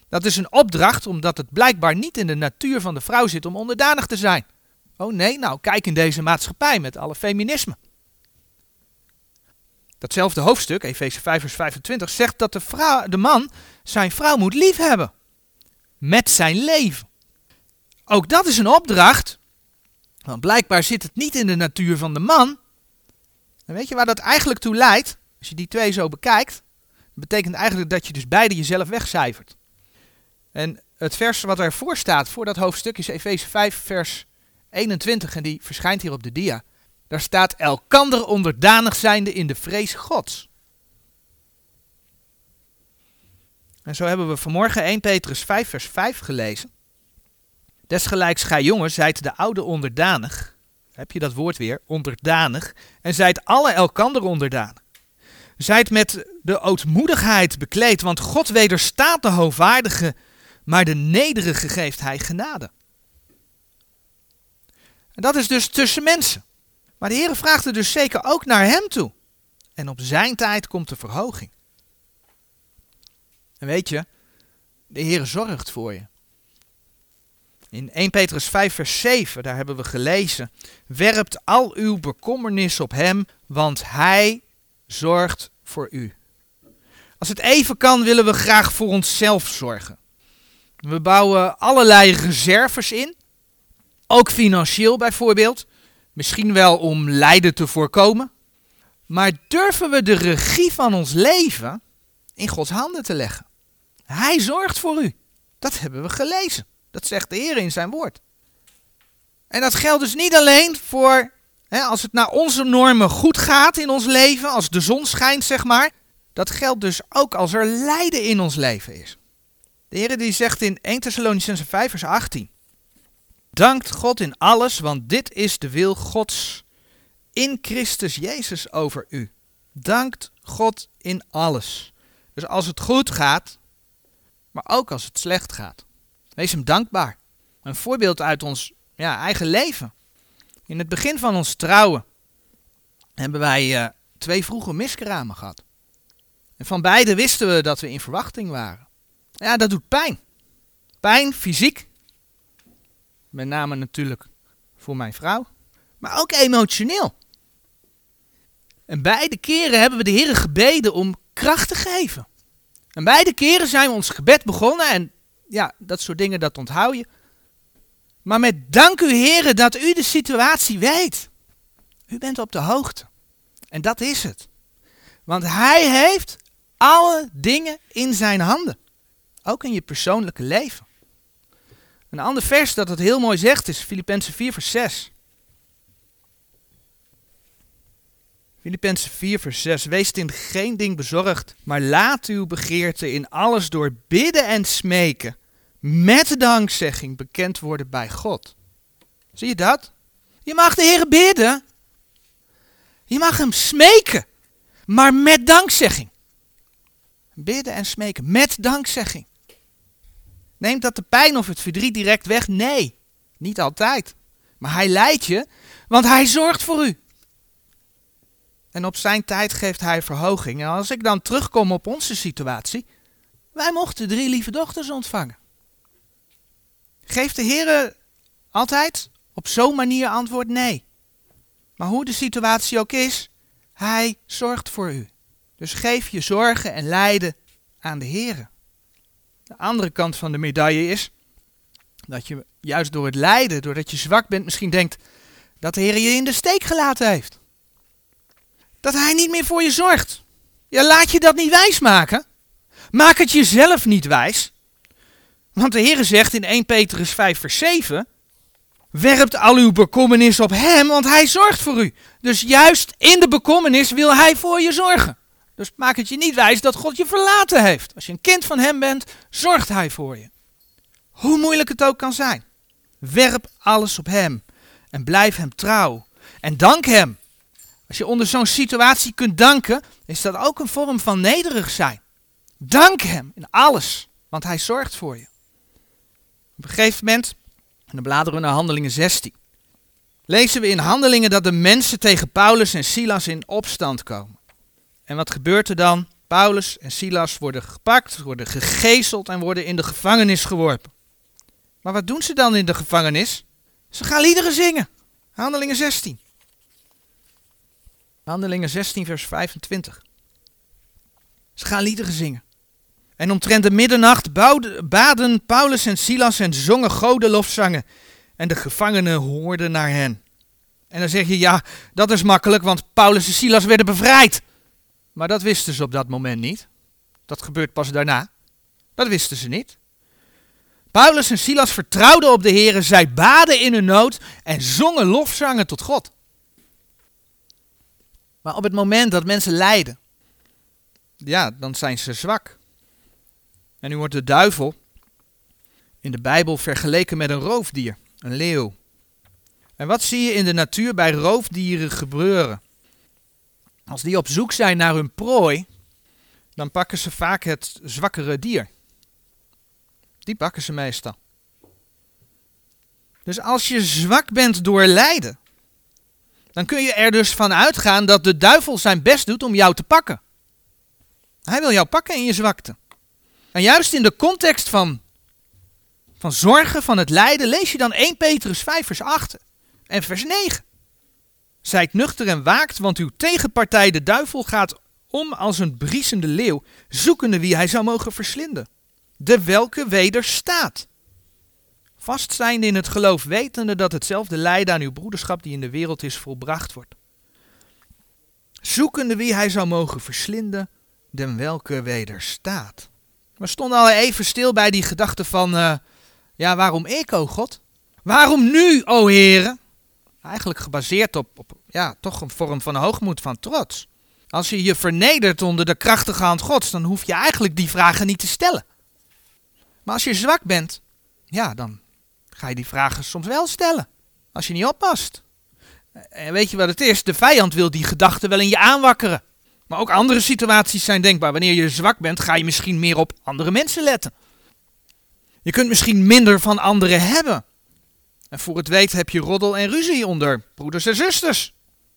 Dat 0.09 0.25
is 0.25 0.37
een 0.37 0.53
opdracht 0.53 1.07
omdat 1.07 1.37
het 1.37 1.53
blijkbaar 1.53 1.95
niet 1.95 2.17
in 2.17 2.27
de 2.27 2.35
natuur 2.35 2.81
van 2.81 2.95
de 2.95 3.01
vrouw 3.01 3.27
zit 3.27 3.47
om 3.47 3.57
onderdanig 3.57 4.07
te 4.07 4.17
zijn. 4.17 4.47
Oh 4.97 5.13
nee, 5.13 5.39
nou 5.39 5.59
kijk 5.61 5.87
in 5.87 5.95
deze 5.95 6.23
maatschappij 6.23 6.79
met 6.79 6.97
alle 6.97 7.15
feminisme. 7.15 7.77
Datzelfde 9.99 10.41
hoofdstuk, 10.41 10.83
Efeze 10.83 11.21
5 11.21 11.41
vers 11.41 11.55
25, 11.55 12.11
zegt 12.11 12.39
dat 12.39 12.53
de, 12.53 12.61
vrouw, 12.61 13.07
de 13.07 13.17
man 13.17 13.51
zijn 13.83 14.11
vrouw 14.11 14.37
moet 14.37 14.55
liefhebben. 14.55 15.13
Met 15.99 16.31
zijn 16.31 16.65
leven. 16.65 17.09
Ook 18.05 18.29
dat 18.29 18.47
is 18.47 18.59
een 18.59 18.67
opdracht. 18.67 19.39
Want 20.29 20.41
blijkbaar 20.41 20.83
zit 20.83 21.03
het 21.03 21.15
niet 21.15 21.35
in 21.35 21.47
de 21.47 21.57
natuur 21.57 21.97
van 21.97 22.15
de 22.15 22.21
man. 22.21 22.59
En 23.65 23.75
weet 23.75 23.89
je 23.89 23.95
waar 23.95 24.07
dat 24.07 24.19
eigenlijk 24.19 24.61
toe 24.61 24.75
leidt? 24.75 25.19
Als 25.39 25.49
je 25.49 25.55
die 25.55 25.69
twee 25.69 25.91
zo 25.91 26.09
bekijkt. 26.09 26.63
Betekent 27.15 27.55
eigenlijk 27.55 27.91
dat 27.91 28.07
je 28.07 28.13
dus 28.13 28.29
beide 28.29 28.57
jezelf 28.57 28.89
wegcijfert. 28.89 29.57
En 30.53 30.83
het 30.97 31.17
vers 31.17 31.41
wat 31.41 31.59
ervoor 31.59 31.97
staat, 31.97 32.29
voor 32.29 32.45
dat 32.45 32.57
hoofdstuk, 32.57 32.99
is 32.99 33.09
Efeze 33.09 33.49
5 33.49 33.75
vers 33.75 34.27
21. 34.71 35.37
En 35.37 35.43
die 35.43 35.59
verschijnt 35.63 36.03
hier 36.03 36.13
op 36.13 36.23
de 36.23 36.33
dia. 36.33 36.63
Daar 37.07 37.21
staat 37.21 37.53
elkander 37.53 38.25
onderdanig 38.25 38.97
zijnde 38.97 39.33
in 39.33 39.47
de 39.47 39.55
vrees 39.55 39.95
gods. 39.95 40.49
En 43.83 43.95
zo 43.95 44.05
hebben 44.05 44.29
we 44.29 44.37
vanmorgen 44.37 44.83
1 44.83 45.01
Petrus 45.01 45.45
5 45.45 45.69
vers 45.69 45.89
5 45.89 46.19
gelezen. 46.19 46.71
Desgelijks 47.89 48.43
gij 48.43 48.63
jongens, 48.63 48.95
zijt 48.95 49.23
de 49.23 49.37
oude 49.37 49.63
onderdanig. 49.63 50.57
Heb 50.93 51.13
je 51.13 51.19
dat 51.19 51.33
woord 51.33 51.57
weer, 51.57 51.81
onderdanig. 51.87 52.75
En 53.01 53.15
zijt 53.15 53.45
alle 53.45 53.71
elkander 53.71 54.23
onderdanig. 54.23 54.83
Zijt 55.57 55.91
met 55.91 56.27
de 56.43 56.61
ootmoedigheid 56.61 57.59
bekleed, 57.59 58.01
want 58.01 58.21
God 58.21 58.49
wederstaat 58.49 59.23
de 59.23 59.29
hoogwaardige, 59.29 60.15
maar 60.65 60.85
de 60.85 60.95
nederige 60.95 61.69
geeft 61.69 62.01
hij 62.01 62.19
genade. 62.19 62.71
En 65.13 65.23
dat 65.23 65.37
is 65.37 65.49
dus 65.49 65.69
tussen 65.69 66.03
mensen. 66.03 66.45
Maar 66.99 67.09
de 67.09 67.15
Heer 67.15 67.37
vraagt 67.37 67.65
er 67.65 67.73
dus 67.73 67.93
zeker 67.93 68.25
ook 68.25 68.45
naar 68.45 68.65
hem 68.65 68.89
toe. 68.89 69.13
En 69.75 69.89
op 69.89 70.01
zijn 70.01 70.35
tijd 70.35 70.67
komt 70.67 70.89
de 70.89 70.97
verhoging. 70.97 71.51
En 73.59 73.67
weet 73.67 73.89
je, 73.89 74.05
de 74.87 75.01
Heer 75.01 75.27
zorgt 75.27 75.71
voor 75.71 75.95
je. 75.95 76.07
In 77.71 77.91
1 77.93 78.11
Petrus 78.11 78.45
5 78.45 78.75
vers 78.75 79.01
7, 79.01 79.43
daar 79.43 79.57
hebben 79.57 79.77
we 79.77 79.85
gelezen. 79.85 80.51
Werpt 80.87 81.45
al 81.45 81.77
uw 81.77 81.99
bekommernis 81.99 82.81
op 82.81 82.91
hem, 82.91 83.27
want 83.47 83.91
hij 83.91 84.43
zorgt 84.87 85.51
voor 85.65 85.89
u. 85.91 86.15
Als 87.19 87.29
het 87.29 87.39
even 87.39 87.77
kan, 87.77 88.03
willen 88.03 88.25
we 88.25 88.33
graag 88.33 88.73
voor 88.73 88.89
onszelf 88.89 89.49
zorgen. 89.49 89.99
We 90.77 91.01
bouwen 91.01 91.59
allerlei 91.59 92.13
reserves 92.13 92.93
in, 92.93 93.17
ook 94.07 94.31
financieel 94.31 94.97
bijvoorbeeld. 94.97 95.67
Misschien 96.13 96.53
wel 96.53 96.79
om 96.79 97.11
lijden 97.11 97.55
te 97.55 97.67
voorkomen. 97.67 98.33
Maar 99.07 99.33
durven 99.49 99.91
we 99.91 100.03
de 100.03 100.15
regie 100.15 100.73
van 100.73 100.95
ons 100.95 101.13
leven 101.13 101.83
in 102.35 102.49
Gods 102.49 102.71
handen 102.71 103.03
te 103.03 103.15
leggen? 103.15 103.47
Hij 104.05 104.41
zorgt 104.41 104.79
voor 104.79 105.03
u. 105.03 105.17
Dat 105.59 105.81
hebben 105.81 106.03
we 106.03 106.09
gelezen. 106.09 106.67
Dat 106.91 107.07
zegt 107.07 107.31
de 107.31 107.37
Heer 107.37 107.57
in 107.57 107.73
zijn 107.73 107.91
woord. 107.91 108.21
En 109.49 109.61
dat 109.61 109.75
geldt 109.75 110.03
dus 110.03 110.15
niet 110.15 110.35
alleen 110.35 110.77
voor 110.77 111.33
hè, 111.69 111.81
als 111.81 112.03
het 112.03 112.13
naar 112.13 112.29
onze 112.29 112.65
normen 112.65 113.11
goed 113.11 113.39
gaat 113.39 113.77
in 113.77 113.89
ons 113.89 114.05
leven, 114.05 114.51
als 114.51 114.69
de 114.69 114.81
zon 114.81 115.07
schijnt, 115.07 115.45
zeg 115.45 115.65
maar. 115.65 115.91
Dat 116.33 116.51
geldt 116.51 116.81
dus 116.81 117.01
ook 117.09 117.35
als 117.35 117.53
er 117.53 117.67
lijden 117.67 118.23
in 118.23 118.41
ons 118.41 118.55
leven 118.55 119.01
is. 119.01 119.19
De 119.89 119.99
Heer 119.99 120.19
die 120.19 120.33
zegt 120.33 120.63
in 120.63 120.79
1 120.81 121.01
Thessalonicense 121.01 121.65
5 121.65 121.91
vers 121.91 122.05
18. 122.05 122.51
Dankt 123.51 123.91
God 123.91 124.21
in 124.21 124.39
alles, 124.39 124.79
want 124.79 125.09
dit 125.09 125.33
is 125.33 125.59
de 125.59 125.71
wil 125.71 125.95
Gods 125.95 126.65
in 127.33 127.59
Christus 127.63 128.15
Jezus 128.15 128.73
over 128.73 129.07
u. 129.09 129.33
Dankt 129.73 130.31
God 130.43 130.89
in 130.99 131.23
alles. 131.31 131.93
Dus 132.35 132.47
als 132.47 132.67
het 132.67 132.81
goed 132.81 133.11
gaat, 133.11 133.59
maar 134.51 134.65
ook 134.67 134.91
als 134.91 135.05
het 135.05 135.19
slecht 135.19 135.53
gaat. 135.53 135.85
Wees 136.39 136.53
hem 136.53 136.65
dankbaar. 136.65 137.19
Een 137.63 137.75
voorbeeld 137.75 138.21
uit 138.21 138.43
ons 138.43 138.73
ja, 138.95 139.19
eigen 139.19 139.47
leven. 139.47 139.95
In 140.67 140.79
het 140.79 140.89
begin 140.89 141.19
van 141.19 141.37
ons 141.37 141.55
trouwen 141.55 142.05
hebben 143.15 143.41
wij 143.41 143.83
uh, 143.83 143.89
twee 144.19 144.45
vroege 144.45 144.73
miskramen 144.73 145.37
gehad. 145.37 145.63
En 146.57 146.67
van 146.67 146.83
beide 146.83 147.15
wisten 147.15 147.55
we 147.55 147.63
dat 147.63 147.81
we 147.81 147.91
in 147.91 148.01
verwachting 148.01 148.51
waren. 148.51 148.89
Ja, 149.33 149.57
dat 149.57 149.71
doet 149.71 149.89
pijn. 149.89 150.21
Pijn, 151.01 151.33
fysiek, 151.33 151.89
met 153.29 153.47
name 153.47 153.75
natuurlijk 153.75 154.27
voor 154.77 154.97
mijn 154.97 155.13
vrouw. 155.13 155.47
Maar 155.99 156.21
ook 156.21 156.33
emotioneel. 156.33 157.15
En 158.87 159.03
beide 159.03 159.37
keren 159.37 159.81
hebben 159.81 159.99
we 159.99 160.05
de 160.05 160.11
Heer 160.11 160.37
gebeden 160.37 160.93
om 160.93 161.15
kracht 161.33 161.69
te 161.69 161.75
geven. 161.75 162.29
En 162.93 163.05
beide 163.05 163.33
keren 163.33 163.67
zijn 163.67 163.89
we 163.89 163.95
ons 163.95 164.11
gebed 164.11 164.45
begonnen. 164.45 164.91
En 164.91 165.13
ja, 165.49 165.73
dat 165.79 166.01
soort 166.01 166.19
dingen, 166.19 166.41
dat 166.41 166.59
onthoud 166.59 166.95
je. 166.95 167.07
Maar 168.23 168.41
met 168.41 168.73
dank 168.73 169.01
u 169.01 169.13
Heer 169.13 169.55
dat 169.55 169.77
u 169.77 169.93
de 169.93 170.03
situatie 170.03 170.79
weet. 170.79 171.29
U 172.07 172.19
bent 172.19 172.39
op 172.39 172.53
de 172.53 172.59
hoogte. 172.59 173.07
En 173.69 173.81
dat 173.81 174.01
is 174.01 174.23
het. 174.23 174.49
Want 175.25 175.43
hij 175.47 176.07
heeft 176.07 176.37
alle 176.77 177.29
dingen 177.33 177.79
in 177.89 178.15
zijn 178.15 178.41
handen. 178.41 178.79
Ook 179.43 179.65
in 179.65 179.73
je 179.73 179.81
persoonlijke 179.81 180.43
leven. 180.43 180.87
Een 182.11 182.19
ander 182.19 182.43
vers 182.43 182.75
dat 182.75 182.89
het 182.89 182.99
heel 182.99 183.19
mooi 183.19 183.39
zegt 183.39 183.69
is 183.69 183.79
Filippenzen 183.79 184.33
4 184.33 184.53
vers 184.53 184.71
6. 184.71 185.13
Filippenzen 188.69 189.11
4 189.11 189.39
vers 189.39 189.63
6. 189.63 189.85
Wees 189.85 190.11
in 190.11 190.31
geen 190.31 190.77
ding 190.77 190.97
bezorgd, 190.97 191.55
maar 191.65 191.81
laat 191.81 192.27
uw 192.27 192.47
begeerte 192.47 193.13
in 193.13 193.29
alles 193.29 193.69
door 193.69 193.93
bidden 194.09 194.47
en 194.47 194.65
smeken 194.65 195.37
met 195.81 196.35
dankzegging 196.39 197.17
bekend 197.17 197.59
worden 197.59 197.91
bij 197.91 198.11
God. 198.11 198.57
Zie 199.33 199.49
je 199.49 199.55
dat? 199.55 199.93
Je 200.43 200.55
mag 200.55 200.75
de 200.75 200.83
Heer 200.83 201.09
bidden. 201.09 201.65
Je 203.05 203.19
mag 203.19 203.37
hem 203.37 203.53
smeken, 203.53 204.27
maar 204.87 205.15
met 205.15 205.47
dankzegging. 205.47 206.09
Bidden 207.35 207.75
en 207.75 207.87
smeken 207.87 208.31
met 208.31 208.57
dankzegging. 208.61 209.27
Neemt 210.57 210.83
dat 210.83 210.97
de 210.97 211.03
pijn 211.03 211.37
of 211.37 211.47
het 211.47 211.61
verdriet 211.61 211.95
direct 211.95 212.27
weg? 212.27 212.49
Nee, 212.49 212.99
niet 213.39 213.61
altijd. 213.61 214.15
Maar 214.59 214.73
hij 214.73 214.89
leidt 214.89 215.25
je, 215.25 215.47
want 215.87 216.05
hij 216.05 216.27
zorgt 216.27 216.63
voor 216.63 216.87
u. 216.87 216.99
En 218.71 218.85
op 218.85 218.97
zijn 218.97 219.25
tijd 219.25 219.53
geeft 219.53 219.81
hij 219.81 220.03
verhoging. 220.03 220.61
En 220.61 220.69
als 220.69 220.91
ik 220.91 221.03
dan 221.03 221.23
terugkom 221.23 221.73
op 221.73 221.87
onze 221.87 222.17
situatie, 222.17 222.87
wij 223.53 223.73
mochten 223.73 224.09
drie 224.09 224.29
lieve 224.29 224.51
dochters 224.51 224.91
ontvangen. 224.91 225.37
Geeft 227.05 227.37
de 227.37 227.43
Heer 227.43 227.97
altijd 228.51 229.11
op 229.35 229.49
zo'n 229.49 229.75
manier 229.75 230.09
antwoord? 230.09 230.49
Nee. 230.49 230.85
Maar 231.77 231.89
hoe 231.89 232.05
de 232.05 232.13
situatie 232.13 232.79
ook 232.79 232.93
is, 232.93 233.31
hij 233.73 234.19
zorgt 234.27 234.69
voor 234.69 234.93
u. 234.93 235.09
Dus 235.57 235.73
geef 235.73 236.09
je 236.09 236.21
zorgen 236.21 236.73
en 236.73 236.89
lijden 236.89 237.35
aan 237.81 237.99
de 237.99 238.05
Heer. 238.05 238.51
De 239.45 239.59
andere 239.59 239.91
kant 239.91 240.17
van 240.17 240.33
de 240.33 240.39
medaille 240.39 240.91
is 240.91 241.11
dat 242.07 242.29
je 242.29 242.47
juist 242.61 242.93
door 242.93 243.07
het 243.07 243.15
lijden, 243.15 243.63
doordat 243.63 243.91
je 243.91 243.97
zwak 243.97 244.29
bent, 244.29 244.45
misschien 244.45 244.71
denkt 244.71 244.97
dat 245.59 245.75
de 245.75 245.81
Heer 245.81 245.99
je 245.99 246.09
in 246.09 246.25
de 246.25 246.33
steek 246.33 246.65
gelaten 246.65 247.09
heeft. 247.11 247.39
Dat 248.81 248.93
Hij 248.95 249.13
niet 249.13 249.31
meer 249.31 249.45
voor 249.45 249.63
je 249.63 249.71
zorgt. 249.71 250.23
Ja, 250.69 250.87
laat 250.87 251.11
je 251.11 251.21
dat 251.21 251.35
niet 251.35 251.51
wijs 251.51 251.79
maken. 251.79 252.27
Maak 252.91 253.19
het 253.19 253.31
jezelf 253.31 253.87
niet 253.87 254.05
wijs. 254.05 254.53
Want 255.53 255.73
de 255.73 255.81
Heer 255.81 256.05
zegt 256.05 256.35
in 256.35 256.45
1 256.45 256.67
Petrus 256.67 257.11
5 257.11 257.39
vers 257.39 257.59
7, 257.59 258.09
werpt 258.91 259.37
al 259.37 259.57
uw 259.57 259.73
bekommernis 259.73 260.41
op 260.41 260.51
Hem, 260.51 260.89
want 260.89 261.05
Hij 261.05 261.27
zorgt 261.27 261.61
voor 261.61 261.85
u. 261.85 261.95
Dus 262.21 262.41
juist 262.41 262.95
in 262.99 263.21
de 263.21 263.29
bekommernis 263.29 263.91
wil 263.91 264.15
Hij 264.15 264.37
voor 264.37 264.61
je 264.61 264.73
zorgen. 264.73 265.19
Dus 265.55 265.71
maak 265.77 265.97
het 265.97 266.09
je 266.09 266.17
niet 266.17 266.35
wijs 266.35 266.61
dat 266.61 266.75
God 266.75 266.97
je 266.97 267.07
verlaten 267.07 267.65
heeft. 267.65 267.95
Als 267.95 268.07
je 268.07 268.13
een 268.13 268.21
kind 268.21 268.45
van 268.45 268.59
Hem 268.59 268.79
bent, 268.79 269.05
zorgt 269.31 269.69
Hij 269.69 269.91
voor 269.91 270.19
je. 270.19 270.31
Hoe 271.11 271.39
moeilijk 271.39 271.69
het 271.69 271.83
ook 271.83 271.99
kan 271.99 272.13
zijn. 272.13 272.45
Werp 272.99 273.47
alles 273.59 273.99
op 273.99 274.07
Hem 274.07 274.43
en 274.91 275.05
blijf 275.05 275.37
Hem 275.37 275.55
trouw. 275.55 276.07
En 276.41 276.57
dank 276.57 276.85
Hem 276.85 277.18
Als 277.89 277.99
je 277.99 278.07
onder 278.07 278.27
zo'n 278.27 278.47
situatie 278.47 279.13
kunt 279.13 279.39
danken, 279.39 279.83
is 280.07 280.21
dat 280.21 280.37
ook 280.37 280.59
een 280.59 280.69
vorm 280.69 281.01
van 281.01 281.21
nederig 281.21 281.71
zijn. 281.71 282.03
Dank 282.59 283.01
Hem 283.01 283.33
in 283.35 283.47
alles, 283.51 284.09
want 284.29 284.45
Hij 284.45 284.59
zorgt 284.59 284.97
voor 284.97 285.17
je. 285.17 285.27
Op 286.57 286.65
een 286.65 286.71
gegeven 286.71 287.05
moment, 287.05 287.35
en 287.87 287.93
dan 287.93 288.03
bladeren 288.03 288.41
we 288.41 288.47
naar 288.47 288.55
Handelingen 288.55 288.91
16, 288.91 289.35
lezen 290.25 290.61
we 290.61 290.69
in 290.69 290.79
Handelingen 290.79 291.31
dat 291.31 291.45
de 291.45 291.53
mensen 291.53 291.99
tegen 291.99 292.31
Paulus 292.31 292.75
en 292.75 292.85
Silas 292.85 293.29
in 293.29 293.49
opstand 293.49 294.03
komen. 294.03 294.39
En 295.05 295.17
wat 295.17 295.31
gebeurt 295.31 295.69
er 295.69 295.77
dan? 295.77 296.09
Paulus 296.27 296.79
en 296.79 296.93
Silas 296.93 297.39
worden 297.39 297.63
gepakt, 297.63 298.19
worden 298.19 298.47
gegezeld 298.47 299.29
en 299.29 299.41
worden 299.41 299.65
in 299.65 299.77
de 299.77 299.83
gevangenis 299.83 300.45
geworpen. 300.45 300.93
Maar 301.83 301.93
wat 301.93 302.07
doen 302.07 302.23
ze 302.23 302.35
dan 302.35 302.57
in 302.57 302.65
de 302.65 302.75
gevangenis? 302.75 303.45
Ze 303.91 304.05
gaan 304.05 304.21
liederen 304.21 304.53
zingen. 304.53 304.89
Handelingen 305.31 305.77
16. 305.77 306.21
Handelingen 308.29 308.71
16, 308.71 309.05
vers 309.05 309.27
25. 309.27 310.03
Ze 311.55 311.67
gaan 311.67 311.83
liederen 311.83 312.13
zingen. 312.13 312.43
En 313.17 313.31
omtrent 313.31 313.63
de 313.63 313.71
middernacht 313.71 314.33
baden 314.89 315.47
Paulus 315.47 315.87
en 315.87 315.99
Silas 315.99 316.41
en 316.41 316.55
zongen 316.55 316.91
godenlofzangen. 316.91 317.85
En 318.37 318.49
de 318.49 318.55
gevangenen 318.55 319.15
hoorden 319.15 319.71
naar 319.71 319.91
hen. 319.91 320.23
En 320.89 321.01
dan 321.01 321.09
zeg 321.09 321.29
je, 321.29 321.39
ja, 321.39 321.63
dat 321.95 322.11
is 322.11 322.23
makkelijk, 322.23 322.63
want 322.63 322.83
Paulus 322.93 323.27
en 323.27 323.33
Silas 323.33 323.65
werden 323.65 323.87
bevrijd. 323.87 324.43
Maar 325.13 325.29
dat 325.29 325.43
wisten 325.43 325.73
ze 325.73 325.83
op 325.83 325.93
dat 325.93 326.09
moment 326.09 326.41
niet. 326.41 326.69
Dat 327.27 327.43
gebeurt 327.43 327.73
pas 327.73 327.91
daarna. 327.91 328.31
Dat 328.95 329.09
wisten 329.09 329.37
ze 329.37 329.49
niet. 329.49 329.79
Paulus 330.91 331.31
en 331.31 331.39
Silas 331.39 331.73
vertrouwden 331.73 332.33
op 332.33 332.43
de 332.43 332.51
Heer, 332.51 332.83
zij 332.83 333.13
baden 333.13 333.61
in 333.61 333.73
hun 333.73 333.85
nood 333.85 334.19
en 334.43 334.63
zongen 334.63 335.07
lofzangen 335.07 335.67
tot 335.67 335.81
God. 335.81 336.11
Maar 338.49 338.57
op 338.57 338.63
het 338.63 338.73
moment 338.73 339.11
dat 339.11 339.25
mensen 339.25 339.53
lijden, 339.53 339.99
ja, 341.17 341.51
dan 341.51 341.75
zijn 341.75 341.99
ze 341.99 342.13
zwak. 342.13 342.59
En 343.81 343.91
nu 343.91 343.97
wordt 343.97 344.15
de 344.15 344.25
duivel 344.25 344.75
in 346.01 346.11
de 346.11 346.21
Bijbel 346.21 346.57
vergeleken 346.57 347.17
met 347.17 347.31
een 347.31 347.41
roofdier, 347.41 347.97
een 348.19 348.35
leeuw. 348.35 348.75
En 349.77 349.87
wat 349.87 350.03
zie 350.03 350.21
je 350.21 350.33
in 350.33 350.45
de 350.45 350.53
natuur 350.53 350.95
bij 350.95 351.13
roofdieren 351.13 351.91
gebeuren? 351.91 352.63
Als 353.85 354.03
die 354.03 354.17
op 354.17 354.29
zoek 354.29 354.53
zijn 354.53 354.77
naar 354.77 354.95
hun 354.95 355.11
prooi, 355.11 355.67
dan 356.55 356.71
pakken 356.71 356.99
ze 356.99 357.11
vaak 357.11 357.45
het 357.45 357.81
zwakkere 357.83 358.39
dier. 358.39 358.69
Die 360.19 360.37
pakken 360.37 360.63
ze 360.63 360.73
meestal. 360.73 361.17
Dus 363.23 363.41
als 363.41 363.69
je 363.69 363.83
zwak 363.83 364.33
bent 364.33 364.65
door 364.65 364.87
lijden, 364.87 365.39
dan 366.59 366.67
kun 366.67 366.83
je 366.83 366.93
er 366.93 367.11
dus 367.11 367.35
van 367.35 367.53
uitgaan 367.53 368.07
dat 368.07 368.25
de 368.25 368.37
duivel 368.37 368.79
zijn 368.79 369.03
best 369.03 369.27
doet 369.27 369.43
om 369.43 369.55
jou 369.55 369.75
te 369.75 369.83
pakken. 369.83 370.21
Hij 371.43 371.61
wil 371.61 371.73
jou 371.73 371.87
pakken 371.87 372.15
in 372.15 372.25
je 372.25 372.33
zwakte. 372.33 372.77
En 373.53 373.63
juist 373.63 373.93
in 373.93 374.03
de 374.03 374.17
context 374.17 374.69
van, 374.69 375.01
van 376.19 376.33
zorgen, 376.33 376.83
van 376.83 376.99
het 376.99 377.11
lijden, 377.11 377.49
lees 377.49 377.73
je 377.73 377.79
dan 377.79 377.93
1 377.93 378.17
Petrus 378.17 378.63
5 378.63 378.87
vers 378.87 379.03
8 379.03 379.37
en 379.87 380.03
vers 380.03 380.25
9. 380.25 380.65
Zijt 381.61 381.93
nuchter 381.93 382.29
en 382.29 382.43
waakt, 382.43 382.79
want 382.79 382.99
uw 382.99 383.11
tegenpartij 383.17 383.91
de 383.91 384.03
duivel 384.03 384.43
gaat 384.43 384.75
om 385.11 385.33
als 385.33 385.59
een 385.59 385.77
briesende 385.77 386.27
leeuw, 386.27 386.63
zoekende 386.89 387.41
wie 387.41 387.57
hij 387.57 387.67
zou 387.67 387.85
mogen 387.85 388.13
verslinden. 388.13 388.69
De 389.17 389.45
welke 389.45 389.89
wederstaat. 392.09 392.37
Vastzijnde 392.37 392.67
in 392.67 392.75
het 392.75 392.89
geloof, 392.89 393.25
wetende 393.25 393.77
dat 393.77 393.93
hetzelfde 393.93 394.37
lijden 394.37 394.75
aan 394.75 394.81
uw 394.81 394.93
broederschap 394.93 395.43
die 395.43 395.53
in 395.53 395.61
de 395.61 395.71
wereld 395.71 396.03
is 396.03 396.17
volbracht 396.17 396.73
wordt. 396.73 396.95
Zoekende 398.53 399.17
wie 399.17 399.35
hij 399.35 399.49
zou 399.49 399.67
mogen 399.67 400.01
verslinden, 400.01 400.69
den 401.11 401.37
welke 401.37 401.83
wederstaat. 401.83 402.89
We 403.37 403.47
stonden 403.47 403.79
al 403.79 403.91
even 403.91 404.25
stil 404.25 404.53
bij 404.53 404.71
die 404.71 404.83
gedachte 404.83 405.25
van, 405.25 405.55
uh, 405.55 405.75
ja, 406.37 406.57
waarom 406.57 406.87
ik, 406.87 407.13
o 407.13 407.27
God? 407.27 407.61
Waarom 408.03 408.51
nu, 408.51 408.83
o 408.85 409.07
Heren? 409.07 409.59
Eigenlijk 410.23 410.59
gebaseerd 410.59 411.17
op, 411.17 411.39
op 411.39 411.53
ja, 411.67 411.95
toch 412.01 412.21
een 412.21 412.31
vorm 412.31 412.61
van 412.61 412.77
hoogmoed, 412.77 413.21
van 413.21 413.39
trots. 413.39 413.89
Als 414.29 414.51
je 414.51 414.63
je 414.63 414.75
vernedert 414.75 415.43
onder 415.43 415.65
de 415.65 415.75
krachtige 415.75 416.25
hand 416.25 416.41
Gods, 416.41 416.71
dan 416.71 416.85
hoef 416.85 417.05
je 417.05 417.13
eigenlijk 417.13 417.57
die 417.57 417.69
vragen 417.69 418.07
niet 418.07 418.19
te 418.19 418.27
stellen. 418.27 418.65
Maar 419.83 419.95
als 419.95 420.05
je 420.05 420.15
zwak 420.15 420.43
bent, 420.43 420.81
ja, 421.25 421.55
dan 421.55 421.81
ga 422.39 422.49
je 422.49 422.55
die 422.55 422.67
vragen 422.67 423.05
soms 423.05 423.27
wel 423.27 423.47
stellen. 423.47 423.89
Als 424.33 424.47
je 424.47 424.53
niet 424.53 424.65
oppast. 424.65 425.23
En 426.11 426.33
weet 426.33 426.51
je 426.51 426.57
wat 426.57 426.69
het 426.69 426.81
is? 426.81 427.03
De 427.03 427.15
vijand 427.15 427.55
wil 427.55 427.71
die 427.71 427.85
gedachten 427.85 428.29
wel 428.29 428.41
in 428.41 428.49
je 428.49 428.59
aanwakkeren. 428.59 429.23
Maar 429.67 429.79
ook 429.79 429.91
andere 429.91 430.21
situaties 430.21 430.85
zijn 430.85 431.01
denkbaar. 431.01 431.33
Wanneer 431.33 431.53
je 431.53 431.69
zwak 431.69 431.99
bent, 431.99 432.21
ga 432.21 432.35
je 432.35 432.45
misschien 432.45 432.79
meer 432.79 432.97
op 432.97 433.13
andere 433.23 433.51
mensen 433.51 433.83
letten. 433.83 434.13
Je 435.43 435.51
kunt 435.51 435.69
misschien 435.69 436.07
minder 436.07 436.41
van 436.41 436.59
anderen 436.59 437.01
hebben. 437.01 437.45
En 438.29 438.39
voor 438.39 438.57
het 438.57 438.69
weet 438.69 438.93
heb 438.93 439.11
je 439.11 439.19
roddel 439.19 439.57
en 439.57 439.71
ruzie 439.71 440.07
onder 440.07 440.45
broeders 440.55 440.87
en 440.87 440.97
zusters. 440.97 441.53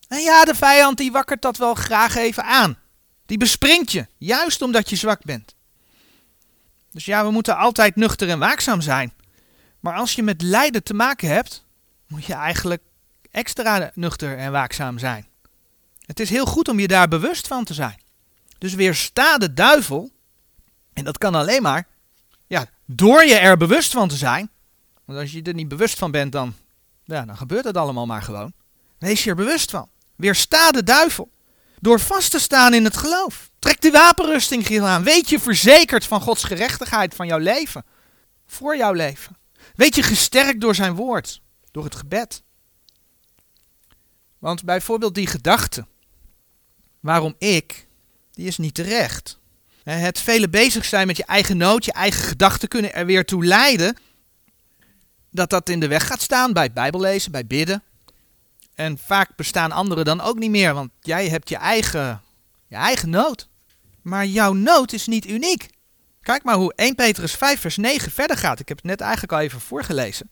En 0.07 0.19
ja, 0.19 0.45
de 0.45 0.55
vijand 0.55 0.97
die 0.97 1.11
wakkert 1.11 1.41
dat 1.41 1.57
wel 1.57 1.73
graag 1.73 2.15
even 2.15 2.43
aan. 2.43 2.77
Die 3.25 3.37
bespringt 3.37 3.91
je, 3.91 4.07
juist 4.17 4.61
omdat 4.61 4.89
je 4.89 4.95
zwak 4.95 5.23
bent. 5.23 5.55
Dus 6.91 7.05
ja, 7.05 7.25
we 7.25 7.31
moeten 7.31 7.57
altijd 7.57 7.95
nuchter 7.95 8.29
en 8.29 8.39
waakzaam 8.39 8.81
zijn. 8.81 9.13
Maar 9.81 9.95
als 9.95 10.13
je 10.13 10.23
met 10.23 10.41
lijden 10.41 10.83
te 10.83 10.93
maken 10.93 11.29
hebt, 11.29 11.65
moet 12.07 12.25
je 12.25 12.33
eigenlijk 12.33 12.81
extra 13.31 13.91
nuchter 13.93 14.37
en 14.37 14.51
waakzaam 14.51 14.99
zijn. 14.99 15.25
Het 16.05 16.19
is 16.19 16.29
heel 16.29 16.45
goed 16.45 16.67
om 16.67 16.79
je 16.79 16.87
daar 16.87 17.07
bewust 17.07 17.47
van 17.47 17.63
te 17.63 17.73
zijn. 17.73 18.01
Dus 18.57 18.73
weersta 18.73 19.37
de 19.37 19.53
duivel, 19.53 20.11
en 20.93 21.03
dat 21.03 21.17
kan 21.17 21.35
alleen 21.35 21.61
maar 21.61 21.87
ja, 22.47 22.65
door 22.85 23.23
je 23.23 23.35
er 23.35 23.57
bewust 23.57 23.91
van 23.91 24.07
te 24.07 24.15
zijn. 24.15 24.49
Want 25.05 25.19
als 25.19 25.31
je 25.31 25.41
er 25.41 25.53
niet 25.53 25.67
bewust 25.67 25.97
van 25.97 26.11
bent, 26.11 26.31
dan, 26.31 26.55
ja, 27.03 27.25
dan 27.25 27.37
gebeurt 27.37 27.63
het 27.63 27.77
allemaal 27.77 28.05
maar 28.05 28.21
gewoon. 28.21 28.53
Wees 28.97 29.23
je 29.23 29.29
er 29.29 29.35
bewust 29.35 29.71
van. 29.71 29.89
Weersta 30.15 30.71
de 30.71 30.83
duivel. 30.83 31.31
Door 31.79 31.99
vast 31.99 32.31
te 32.31 32.39
staan 32.39 32.73
in 32.73 32.83
het 32.83 32.97
geloof. 32.97 33.49
Trek 33.59 33.81
de 33.81 33.91
wapenrusting 33.91 34.81
aan. 34.81 35.03
Weet 35.03 35.29
je 35.29 35.39
verzekerd 35.39 36.05
van 36.05 36.21
Gods 36.21 36.43
gerechtigheid 36.43 37.15
van 37.15 37.27
jouw 37.27 37.37
leven. 37.37 37.85
Voor 38.47 38.77
jouw 38.77 38.93
leven. 38.93 39.37
Weet 39.81 39.95
je 39.95 40.03
gesterkt 40.03 40.61
door 40.61 40.75
zijn 40.75 40.95
woord. 40.95 41.41
Door 41.71 41.83
het 41.83 41.95
gebed. 41.95 42.43
Want 44.39 44.63
bijvoorbeeld 44.63 45.15
die 45.15 45.27
gedachte. 45.27 45.85
Waarom 46.99 47.35
ik? 47.37 47.87
Die 48.31 48.47
is 48.47 48.57
niet 48.57 48.73
terecht. 48.73 49.39
Het 49.83 50.19
vele 50.19 50.49
bezig 50.49 50.85
zijn 50.85 51.07
met 51.07 51.17
je 51.17 51.25
eigen 51.25 51.57
nood, 51.57 51.85
je 51.85 51.91
eigen 51.91 52.23
gedachten 52.23 52.67
kunnen 52.67 52.93
er 52.93 53.05
weer 53.05 53.25
toe 53.25 53.45
leiden. 53.45 53.97
Dat 55.31 55.49
dat 55.49 55.69
in 55.69 55.79
de 55.79 55.87
weg 55.87 56.07
gaat 56.07 56.21
staan 56.21 56.53
bij 56.53 56.73
bijbellezen, 56.73 57.31
bij 57.31 57.47
bidden. 57.47 57.83
En 58.73 58.97
vaak 58.97 59.35
bestaan 59.35 59.71
anderen 59.71 60.05
dan 60.05 60.21
ook 60.21 60.39
niet 60.39 60.51
meer, 60.51 60.73
want 60.73 60.91
jij 60.99 61.29
hebt 61.29 61.49
je 61.49 61.57
eigen, 61.57 62.21
je 62.67 62.75
eigen 62.75 63.09
nood. 63.09 63.47
Maar 64.01 64.25
jouw 64.25 64.53
nood 64.53 64.93
is 64.93 65.07
niet 65.07 65.27
uniek. 65.27 65.69
Kijk 66.21 66.43
maar 66.43 66.55
hoe 66.55 66.73
1 66.75 66.95
Petrus 66.95 67.31
5 67.31 67.59
vers 67.59 67.77
9 67.77 68.11
verder 68.11 68.37
gaat. 68.37 68.59
Ik 68.59 68.67
heb 68.67 68.77
het 68.77 68.85
net 68.85 69.01
eigenlijk 69.01 69.31
al 69.31 69.39
even 69.39 69.61
voorgelezen. 69.61 70.29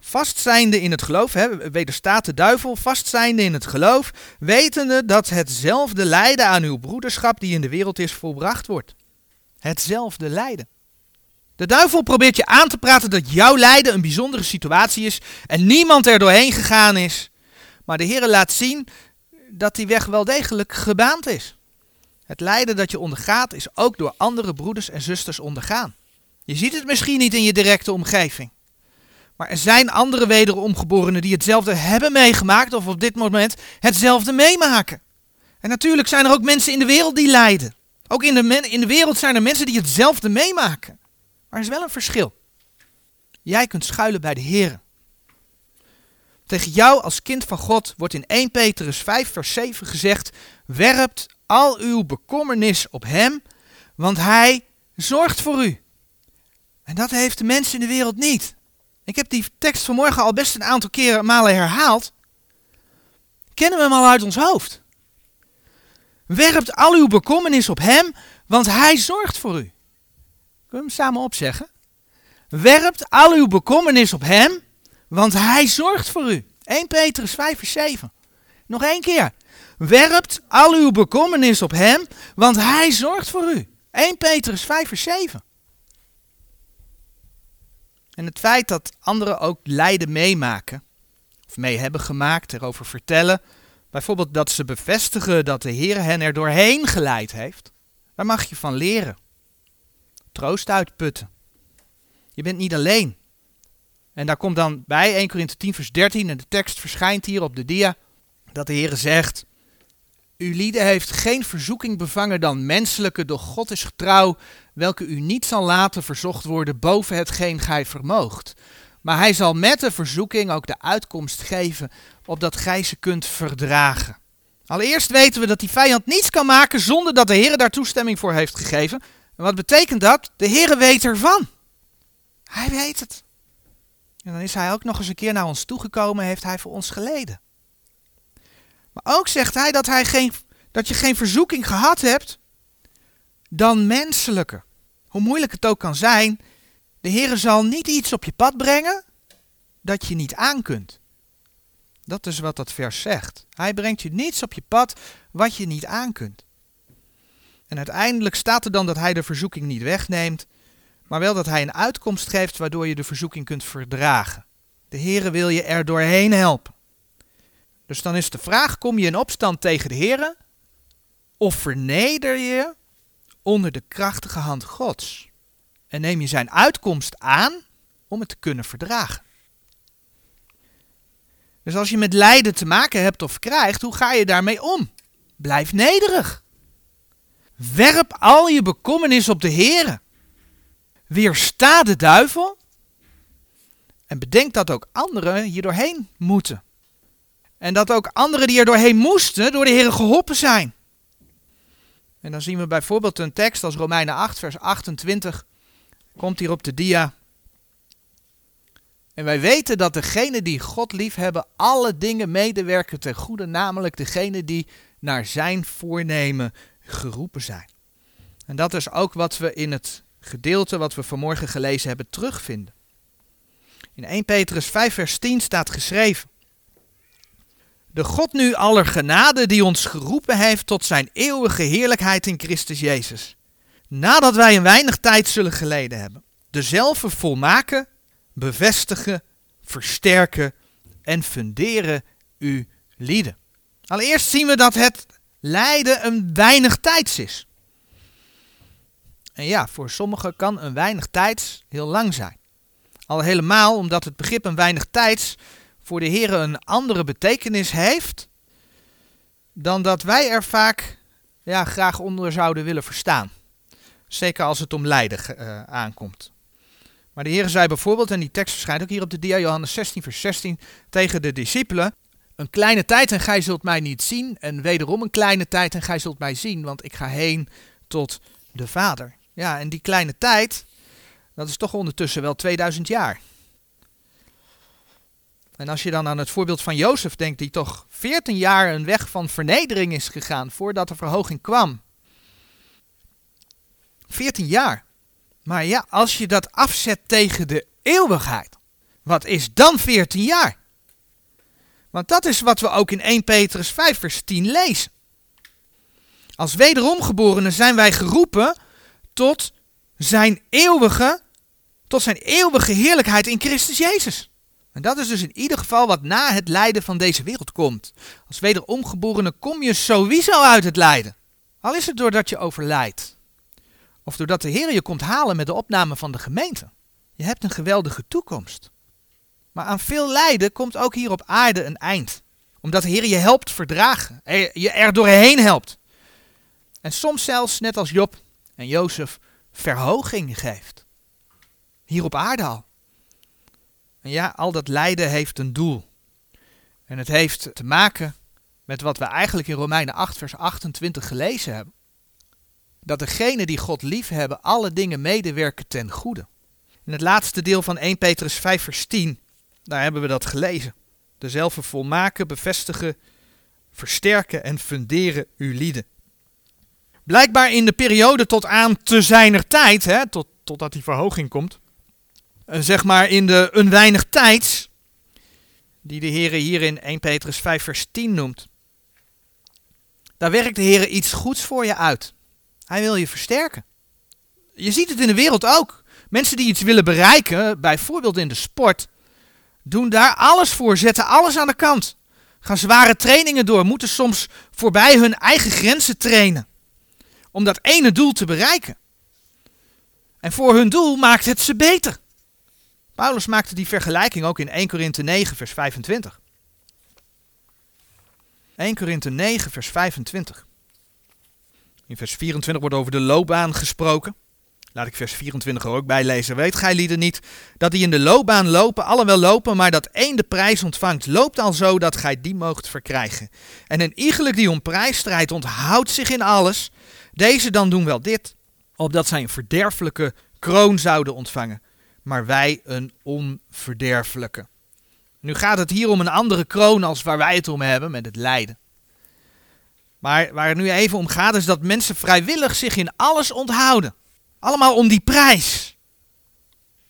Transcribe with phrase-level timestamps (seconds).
[0.00, 6.04] Vastzijnde in het geloof, hè, wederstaat de duivel, vastzijnde in het geloof, wetende dat hetzelfde
[6.04, 8.94] lijden aan uw broederschap die in de wereld is volbracht wordt.
[9.58, 10.68] Hetzelfde lijden.
[11.56, 15.66] De duivel probeert je aan te praten dat jouw lijden een bijzondere situatie is en
[15.66, 17.30] niemand er doorheen gegaan is.
[17.84, 18.86] Maar de Heer laat zien
[19.50, 21.58] dat die weg wel degelijk gebaand is.
[22.30, 25.94] Het lijden dat je ondergaat is ook door andere broeders en zusters ondergaan.
[26.44, 28.50] Je ziet het misschien niet in je directe omgeving.
[29.36, 35.02] Maar er zijn andere wederomgeborenen die hetzelfde hebben meegemaakt of op dit moment hetzelfde meemaken.
[35.60, 37.74] En natuurlijk zijn er ook mensen in de wereld die lijden.
[38.08, 40.98] Ook in de, in de wereld zijn er mensen die hetzelfde meemaken.
[41.48, 42.34] Maar er is wel een verschil.
[43.42, 44.80] Jij kunt schuilen bij de Heer.
[46.46, 50.30] Tegen jou als kind van God wordt in 1 Petrus 5 vers 7 gezegd,
[50.66, 53.42] werpt al uw bekommernis op Hem,
[53.94, 54.64] want Hij
[54.96, 55.80] zorgt voor u.
[56.82, 58.54] En dat heeft de mensen in de wereld niet.
[59.04, 62.12] Ik heb die tekst vanmorgen al best een aantal keren malen herhaald.
[63.54, 64.82] kennen we hem al uit ons hoofd.
[66.26, 68.14] Werpt al uw bekommernis op hem,
[68.46, 69.62] want hij zorgt voor u.
[69.62, 69.72] Kunnen
[70.68, 71.70] we hem samen opzeggen?
[72.48, 74.60] Werpt al uw bekommernis op hem,
[75.08, 76.46] want hij zorgt voor u.
[76.62, 78.12] 1 Petrus 5 vers 7.
[78.66, 79.32] Nog één keer.
[79.88, 83.68] Werpt al uw bekommernis op hem, want hij zorgt voor u.
[83.90, 85.42] 1 Petrus 5 vers 7.
[88.10, 90.84] En het feit dat anderen ook lijden meemaken,
[91.48, 93.40] of mee hebben gemaakt, erover vertellen,
[93.90, 97.72] bijvoorbeeld dat ze bevestigen dat de Heer hen er doorheen geleid heeft,
[98.14, 99.16] daar mag je van leren.
[100.32, 101.30] Troost uitputten.
[102.34, 103.16] Je bent niet alleen.
[104.14, 107.42] En daar komt dan bij 1 Korinthe 10 vers 13 en de tekst verschijnt hier
[107.42, 107.96] op de dia,
[108.52, 109.48] dat de Heer zegt,
[110.40, 114.36] uw lieden heeft geen verzoeking bevangen dan menselijke, doch God is getrouw,
[114.74, 118.52] welke u niet zal laten verzocht worden boven hetgeen gij vermoogt.
[119.00, 121.90] Maar hij zal met de verzoeking ook de uitkomst geven,
[122.24, 124.16] opdat gij ze kunt verdragen.
[124.66, 128.18] Allereerst weten we dat die vijand niets kan maken zonder dat de Heer daar toestemming
[128.18, 129.02] voor heeft gegeven.
[129.36, 130.30] En wat betekent dat?
[130.36, 131.46] De Heer weet ervan.
[132.44, 133.24] Hij weet het.
[134.24, 136.72] En dan is hij ook nog eens een keer naar ons toegekomen, heeft hij voor
[136.72, 137.40] ons geleden.
[139.02, 140.32] Maar ook zegt hij dat, hij geen,
[140.70, 142.38] dat je geen verzoeking gehad hebt
[143.50, 144.62] dan menselijke.
[145.08, 146.40] Hoe moeilijk het ook kan zijn,
[147.00, 149.04] de Heer zal niet iets op je pad brengen
[149.80, 151.00] dat je niet aan kunt.
[152.04, 153.46] Dat is wat dat vers zegt.
[153.50, 156.44] Hij brengt je niets op je pad wat je niet aan kunt.
[157.66, 160.46] En uiteindelijk staat er dan dat hij de verzoeking niet wegneemt,
[161.06, 164.46] maar wel dat hij een uitkomst geeft waardoor je de verzoeking kunt verdragen.
[164.88, 166.74] De Heere wil je er doorheen helpen.
[167.90, 170.36] Dus dan is de vraag: kom je in opstand tegen de Heer?
[171.36, 172.74] Of verneder je
[173.42, 175.28] onder de krachtige hand Gods?
[175.88, 177.52] En neem je zijn uitkomst aan
[178.08, 179.22] om het te kunnen verdragen?
[181.62, 184.90] Dus als je met lijden te maken hebt of krijgt, hoe ga je daarmee om?
[185.36, 186.44] Blijf nederig.
[187.74, 190.00] Werp al je bekommernis op de Heer.
[191.06, 192.58] Weersta de duivel.
[194.06, 196.62] En bedenk dat ook anderen hier doorheen moeten.
[197.60, 200.74] En dat ook anderen die er doorheen moesten, door de Heer geholpen zijn.
[202.20, 205.46] En dan zien we bijvoorbeeld een tekst als Romeinen 8, vers 28.
[206.16, 207.14] Komt hier op de dia.
[209.14, 213.96] En wij weten dat degenen die God lief hebben, alle dingen medewerken ten goede, namelijk
[213.96, 214.66] degenen die
[214.98, 217.70] naar zijn voornemen geroepen zijn.
[218.46, 222.74] En dat is ook wat we in het gedeelte wat we vanmorgen gelezen hebben terugvinden.
[223.94, 226.29] In 1 Petrus 5, vers 10 staat geschreven.
[227.92, 232.80] De God nu aller genade die ons geroepen heeft tot zijn eeuwige heerlijkheid in Christus
[232.80, 233.36] Jezus.
[233.88, 236.24] Nadat wij een weinig tijd zullen geleden hebben.
[236.50, 237.88] Dezelfde volmaken,
[238.32, 239.22] bevestigen,
[239.64, 240.52] versterken
[241.02, 242.02] en funderen
[242.38, 242.64] uw
[242.96, 243.36] lieden.
[243.86, 245.06] Allereerst zien we dat het
[245.40, 247.46] lijden een weinig tijds is.
[249.32, 252.38] En ja, voor sommigen kan een weinig tijds heel lang zijn.
[253.06, 255.36] Al helemaal omdat het begrip een weinig tijds
[255.90, 258.28] voor de Heer een andere betekenis heeft
[259.52, 260.98] dan dat wij er vaak
[261.42, 263.30] ja, graag onder zouden willen verstaan.
[264.08, 266.32] Zeker als het om lijden uh, aankomt.
[267.12, 269.72] Maar de Heer zei bijvoorbeeld, en die tekst verschijnt ook hier op de dia, Johannes
[269.72, 270.58] 16, vers 16,
[270.90, 271.94] tegen de discipelen.
[272.36, 274.36] Een kleine tijd en gij zult mij niet zien.
[274.40, 277.48] En wederom een kleine tijd en gij zult mij zien, want ik ga heen
[277.88, 278.20] tot
[278.52, 279.16] de Vader.
[279.32, 280.64] Ja, en die kleine tijd,
[281.34, 283.20] dat is toch ondertussen wel 2000 jaar.
[285.60, 288.84] En als je dan aan het voorbeeld van Jozef denkt, die toch 14 jaar een
[288.84, 291.80] weg van vernedering is gegaan voordat de verhoging kwam.
[294.06, 294.84] 14 jaar.
[295.42, 298.56] Maar ja, als je dat afzet tegen de eeuwigheid,
[299.02, 300.56] wat is dan 14 jaar?
[301.90, 304.92] Want dat is wat we ook in 1 Petrus 5 vers 10 lezen.
[306.34, 308.56] Als wederomgeborenen zijn wij geroepen
[309.12, 309.52] tot
[309.96, 311.20] zijn eeuwige,
[311.86, 314.29] tot zijn eeuwige heerlijkheid in Christus Jezus.
[314.72, 317.92] En dat is dus in ieder geval wat na het lijden van deze wereld komt.
[318.28, 321.16] Als wederomgeborene kom je sowieso uit het lijden.
[321.60, 323.18] Al is het doordat je overlijdt.
[324.04, 326.70] Of doordat de Heer je komt halen met de opname van de gemeente.
[327.14, 328.70] Je hebt een geweldige toekomst.
[329.52, 332.22] Maar aan veel lijden komt ook hier op aarde een eind.
[332.60, 334.20] Omdat de Heer je helpt verdragen.
[334.52, 335.78] Je er doorheen helpt.
[336.80, 338.16] En soms zelfs, net als Job
[338.54, 339.18] en Jozef,
[339.52, 340.86] verhoging geeft.
[341.84, 342.64] Hier op aarde al.
[344.00, 345.88] En ja, al dat lijden heeft een doel.
[346.84, 348.14] En het heeft te maken
[348.64, 351.74] met wat we eigenlijk in Romeinen 8, vers 28 gelezen hebben.
[352.80, 356.26] Dat degenen die God lief hebben, alle dingen medewerken ten goede.
[356.84, 359.20] In het laatste deel van 1 Petrus 5, vers 10,
[359.62, 360.74] daar hebben we dat gelezen.
[361.18, 362.96] Dezelfde volmaken, bevestigen,
[363.72, 365.84] versterken en funderen uw lieden.
[367.04, 371.59] Blijkbaar in de periode tot aan te zijner tijd, hè, tot, totdat die verhoging komt,
[372.58, 374.68] zeg maar in de een weinig tijds,
[375.80, 378.48] die de Heer hier in 1 Petrus 5 vers 10 noemt,
[380.16, 382.14] daar werkt de Heer iets goeds voor je uit.
[382.64, 383.64] Hij wil je versterken.
[384.54, 385.84] Je ziet het in de wereld ook.
[386.08, 388.88] Mensen die iets willen bereiken, bijvoorbeeld in de sport,
[389.62, 391.96] doen daar alles voor, zetten alles aan de kant.
[392.40, 396.46] Gaan zware trainingen door, moeten soms voorbij hun eigen grenzen trainen.
[397.30, 398.76] Om dat ene doel te bereiken.
[400.20, 401.96] En voor hun doel maakt het ze beter.
[403.00, 406.20] Paulus maakte die vergelijking ook in 1 Korinthe 9, vers 25.
[408.56, 410.46] 1 Korinthe 9, vers 25.
[411.86, 414.14] In vers 24 wordt over de loopbaan gesproken.
[414.72, 416.36] Laat ik vers 24 er ook bij lezen.
[416.36, 417.20] Weet gij lieden niet
[417.56, 421.06] dat die in de loopbaan lopen, alle wel lopen, maar dat één de prijs ontvangt,
[421.06, 423.28] loopt al zo dat gij die moogt verkrijgen.
[423.66, 426.70] En een iegelijk die om prijs strijdt, onthoudt zich in alles.
[427.12, 428.34] Deze dan doen wel dit,
[428.76, 431.62] opdat zij een verderfelijke kroon zouden ontvangen,
[432.02, 434.46] maar wij een onverderfelijke.
[435.20, 438.04] Nu gaat het hier om een andere kroon als waar wij het om hebben met
[438.04, 438.58] het lijden.
[439.98, 443.94] Maar waar het nu even om gaat is dat mensen vrijwillig zich in alles onthouden.
[444.38, 445.76] Allemaal om die prijs.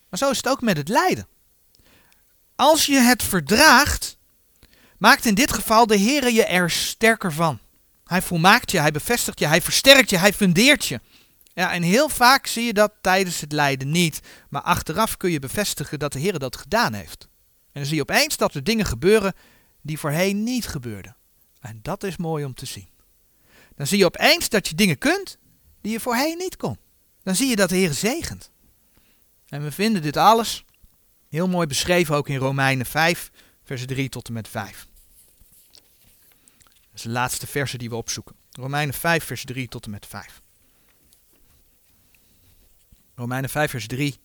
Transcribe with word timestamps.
Maar 0.09 0.19
zo 0.19 0.31
is 0.31 0.37
het 0.37 0.49
ook 0.49 0.61
met 0.61 0.77
het 0.77 0.89
lijden. 0.89 1.27
Als 2.57 2.87
je 2.87 2.99
het 2.99 3.23
verdraagt, 3.23 4.17
maakt 4.99 5.25
in 5.25 5.35
dit 5.35 5.53
geval 5.53 5.87
de 5.87 5.97
Heer 5.97 6.31
je 6.31 6.45
er 6.45 6.71
sterker 6.71 7.33
van. 7.33 7.59
Hij 8.05 8.23
volmaakt 8.23 8.71
je, 8.71 8.79
hij 8.79 8.91
bevestigt 8.91 9.39
je, 9.39 9.47
hij 9.47 9.63
versterkt 9.63 10.11
je, 10.11 10.17
hij 10.17 10.33
fundeert 10.33 10.87
je. 10.87 11.01
Ja, 11.53 11.73
en 11.73 11.83
heel 11.83 12.09
vaak 12.09 12.47
zie 12.47 12.65
je 12.65 12.73
dat 12.73 12.93
tijdens 13.01 13.41
het 13.41 13.53
lijden 13.53 13.91
niet. 13.91 14.21
Maar 14.49 14.63
achteraf 14.63 15.17
kun 15.17 15.31
je 15.31 15.39
bevestigen 15.39 15.99
dat 15.99 16.13
de 16.13 16.19
Heer 16.19 16.39
dat 16.39 16.57
gedaan 16.57 16.93
heeft. 16.93 17.29
En 17.63 17.81
dan 17.81 17.85
zie 17.85 17.95
je 17.95 18.03
opeens 18.03 18.37
dat 18.37 18.55
er 18.55 18.65
dingen 18.65 18.87
gebeuren 18.87 19.35
die 19.81 19.99
voorheen 19.99 20.43
niet 20.43 20.67
gebeurden. 20.67 21.17
En 21.61 21.79
dat 21.83 22.03
is 22.03 22.17
mooi 22.17 22.45
om 22.45 22.55
te 22.55 22.67
zien. 22.67 22.89
Dan 23.77 23.87
zie 23.87 23.99
je 23.99 24.05
opeens 24.05 24.49
dat 24.49 24.69
je 24.69 24.75
dingen 24.75 24.99
kunt 24.99 25.39
die 25.81 25.93
je 25.93 26.01
voorheen 26.01 26.39
niet 26.39 26.57
kon 26.57 26.79
dan 27.23 27.35
zie 27.35 27.49
je 27.49 27.57
dat 27.57 27.69
de 27.69 27.77
Heer 27.77 27.93
zegent. 27.93 28.51
En 29.49 29.63
we 29.63 29.73
vinden 29.73 30.03
dit 30.03 30.17
alles 30.17 30.65
heel 31.29 31.49
mooi 31.49 31.67
beschreven 31.67 32.17
ook 32.17 32.29
in 32.29 32.37
Romeinen 32.37 32.87
5, 32.87 33.31
vers 33.65 33.87
3 33.87 34.09
tot 34.09 34.27
en 34.27 34.33
met 34.33 34.49
5. 34.49 34.87
Dat 35.73 35.83
is 36.95 37.03
de 37.03 37.09
laatste 37.09 37.47
versen 37.47 37.79
die 37.79 37.89
we 37.89 37.97
opzoeken. 37.97 38.37
Romeinen 38.51 38.95
5, 38.95 39.25
vers 39.25 39.45
3 39.45 39.69
tot 39.69 39.85
en 39.85 39.91
met 39.91 40.07
5. 40.07 40.40
Romeinen 43.21 43.51
5, 43.51 43.71
vers 43.71 43.87
3. 43.87 44.19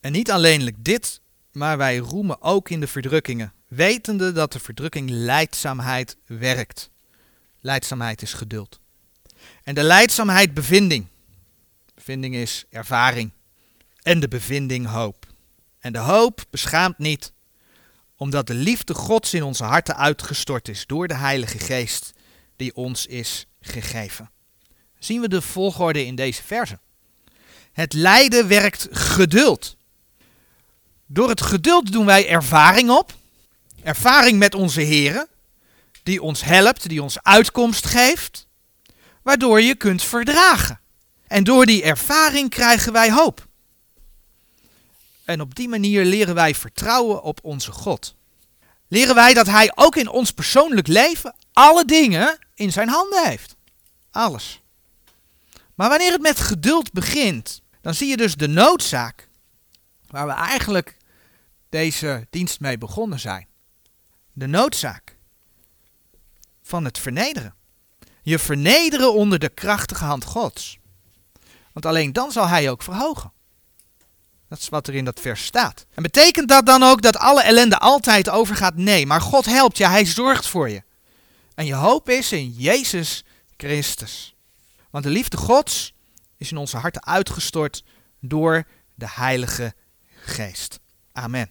En 0.00 0.12
niet 0.12 0.30
alleenlijk 0.30 0.76
dit, 0.78 1.20
maar 1.52 1.76
wij 1.76 1.96
roemen 1.96 2.42
ook 2.42 2.68
in 2.70 2.80
de 2.80 2.86
verdrukkingen, 2.86 3.52
wetende 3.68 4.32
dat 4.32 4.52
de 4.52 4.60
verdrukking 4.60 5.10
leidzaamheid 5.10 6.16
werkt. 6.26 6.90
Leidzaamheid 7.60 8.22
is 8.22 8.32
geduld. 8.32 8.80
En 9.62 9.74
de 9.74 9.82
leidzaamheid 9.82 10.54
bevinding. 10.54 11.06
Bevinding 11.94 12.34
is 12.34 12.64
ervaring. 12.70 13.32
En 14.02 14.20
de 14.20 14.28
bevinding 14.28 14.86
hoop. 14.86 15.26
En 15.78 15.92
de 15.92 15.98
hoop 15.98 16.44
beschaamt 16.50 16.98
niet, 16.98 17.32
omdat 18.16 18.46
de 18.46 18.54
liefde 18.54 18.94
Gods 18.94 19.34
in 19.34 19.42
onze 19.42 19.64
harten 19.64 19.96
uitgestort 19.96 20.68
is 20.68 20.86
door 20.86 21.08
de 21.08 21.14
Heilige 21.14 21.58
Geest 21.58 22.12
die 22.56 22.74
ons 22.74 23.06
is 23.06 23.46
gegeven. 23.60 24.30
Zien 24.98 25.20
we 25.20 25.28
de 25.28 25.42
volgorde 25.42 26.06
in 26.06 26.14
deze 26.14 26.42
verse. 26.42 26.78
Het 27.74 27.92
lijden 27.92 28.48
werkt 28.48 28.88
geduld. 28.90 29.76
Door 31.06 31.28
het 31.28 31.42
geduld 31.42 31.92
doen 31.92 32.06
wij 32.06 32.28
ervaring 32.28 32.90
op. 32.90 33.12
Ervaring 33.82 34.38
met 34.38 34.54
onze 34.54 34.80
Here, 34.80 35.28
die 36.02 36.22
ons 36.22 36.42
helpt, 36.44 36.88
die 36.88 37.02
ons 37.02 37.22
uitkomst 37.22 37.86
geeft, 37.86 38.46
waardoor 39.22 39.60
je 39.60 39.74
kunt 39.74 40.02
verdragen. 40.02 40.80
En 41.26 41.44
door 41.44 41.66
die 41.66 41.82
ervaring 41.82 42.50
krijgen 42.50 42.92
wij 42.92 43.12
hoop. 43.12 43.46
En 45.24 45.40
op 45.40 45.54
die 45.54 45.68
manier 45.68 46.04
leren 46.04 46.34
wij 46.34 46.54
vertrouwen 46.54 47.22
op 47.22 47.38
onze 47.42 47.72
God. 47.72 48.14
Leren 48.88 49.14
wij 49.14 49.34
dat 49.34 49.46
Hij 49.46 49.72
ook 49.74 49.96
in 49.96 50.08
ons 50.08 50.30
persoonlijk 50.30 50.86
leven 50.86 51.34
alle 51.52 51.84
dingen 51.84 52.38
in 52.54 52.72
zijn 52.72 52.88
handen 52.88 53.26
heeft. 53.26 53.56
Alles. 54.10 54.60
Maar 55.74 55.88
wanneer 55.88 56.12
het 56.12 56.22
met 56.22 56.40
geduld 56.40 56.92
begint, 56.92 57.62
dan 57.84 57.94
zie 57.94 58.08
je 58.08 58.16
dus 58.16 58.34
de 58.34 58.48
noodzaak 58.48 59.28
waar 60.06 60.26
we 60.26 60.32
eigenlijk 60.32 60.96
deze 61.68 62.26
dienst 62.30 62.60
mee 62.60 62.78
begonnen 62.78 63.20
zijn. 63.20 63.46
De 64.32 64.46
noodzaak 64.46 65.16
van 66.62 66.84
het 66.84 66.98
vernederen. 66.98 67.54
Je 68.22 68.38
vernederen 68.38 69.14
onder 69.14 69.38
de 69.38 69.48
krachtige 69.48 70.04
hand 70.04 70.24
Gods. 70.24 70.78
Want 71.72 71.86
alleen 71.86 72.12
dan 72.12 72.32
zal 72.32 72.48
hij 72.48 72.70
ook 72.70 72.82
verhogen. 72.82 73.32
Dat 74.48 74.58
is 74.58 74.68
wat 74.68 74.86
er 74.86 74.94
in 74.94 75.04
dat 75.04 75.20
vers 75.20 75.44
staat. 75.44 75.86
En 75.94 76.02
betekent 76.02 76.48
dat 76.48 76.66
dan 76.66 76.82
ook 76.82 77.02
dat 77.02 77.16
alle 77.16 77.42
ellende 77.42 77.78
altijd 77.78 78.28
overgaat? 78.28 78.76
Nee, 78.76 79.06
maar 79.06 79.20
God 79.20 79.44
helpt 79.44 79.76
je, 79.76 79.86
hij 79.86 80.04
zorgt 80.04 80.46
voor 80.46 80.70
je. 80.70 80.82
En 81.54 81.66
je 81.66 81.74
hoop 81.74 82.08
is 82.08 82.32
in 82.32 82.50
Jezus 82.50 83.24
Christus. 83.56 84.34
Want 84.90 85.04
de 85.04 85.10
liefde 85.10 85.36
Gods 85.36 85.93
is 86.36 86.50
in 86.50 86.56
onze 86.56 86.76
harten 86.76 87.06
uitgestort 87.06 87.84
door 88.20 88.64
de 88.94 89.08
Heilige 89.08 89.74
Geest. 90.04 90.80
Amen. 91.12 91.50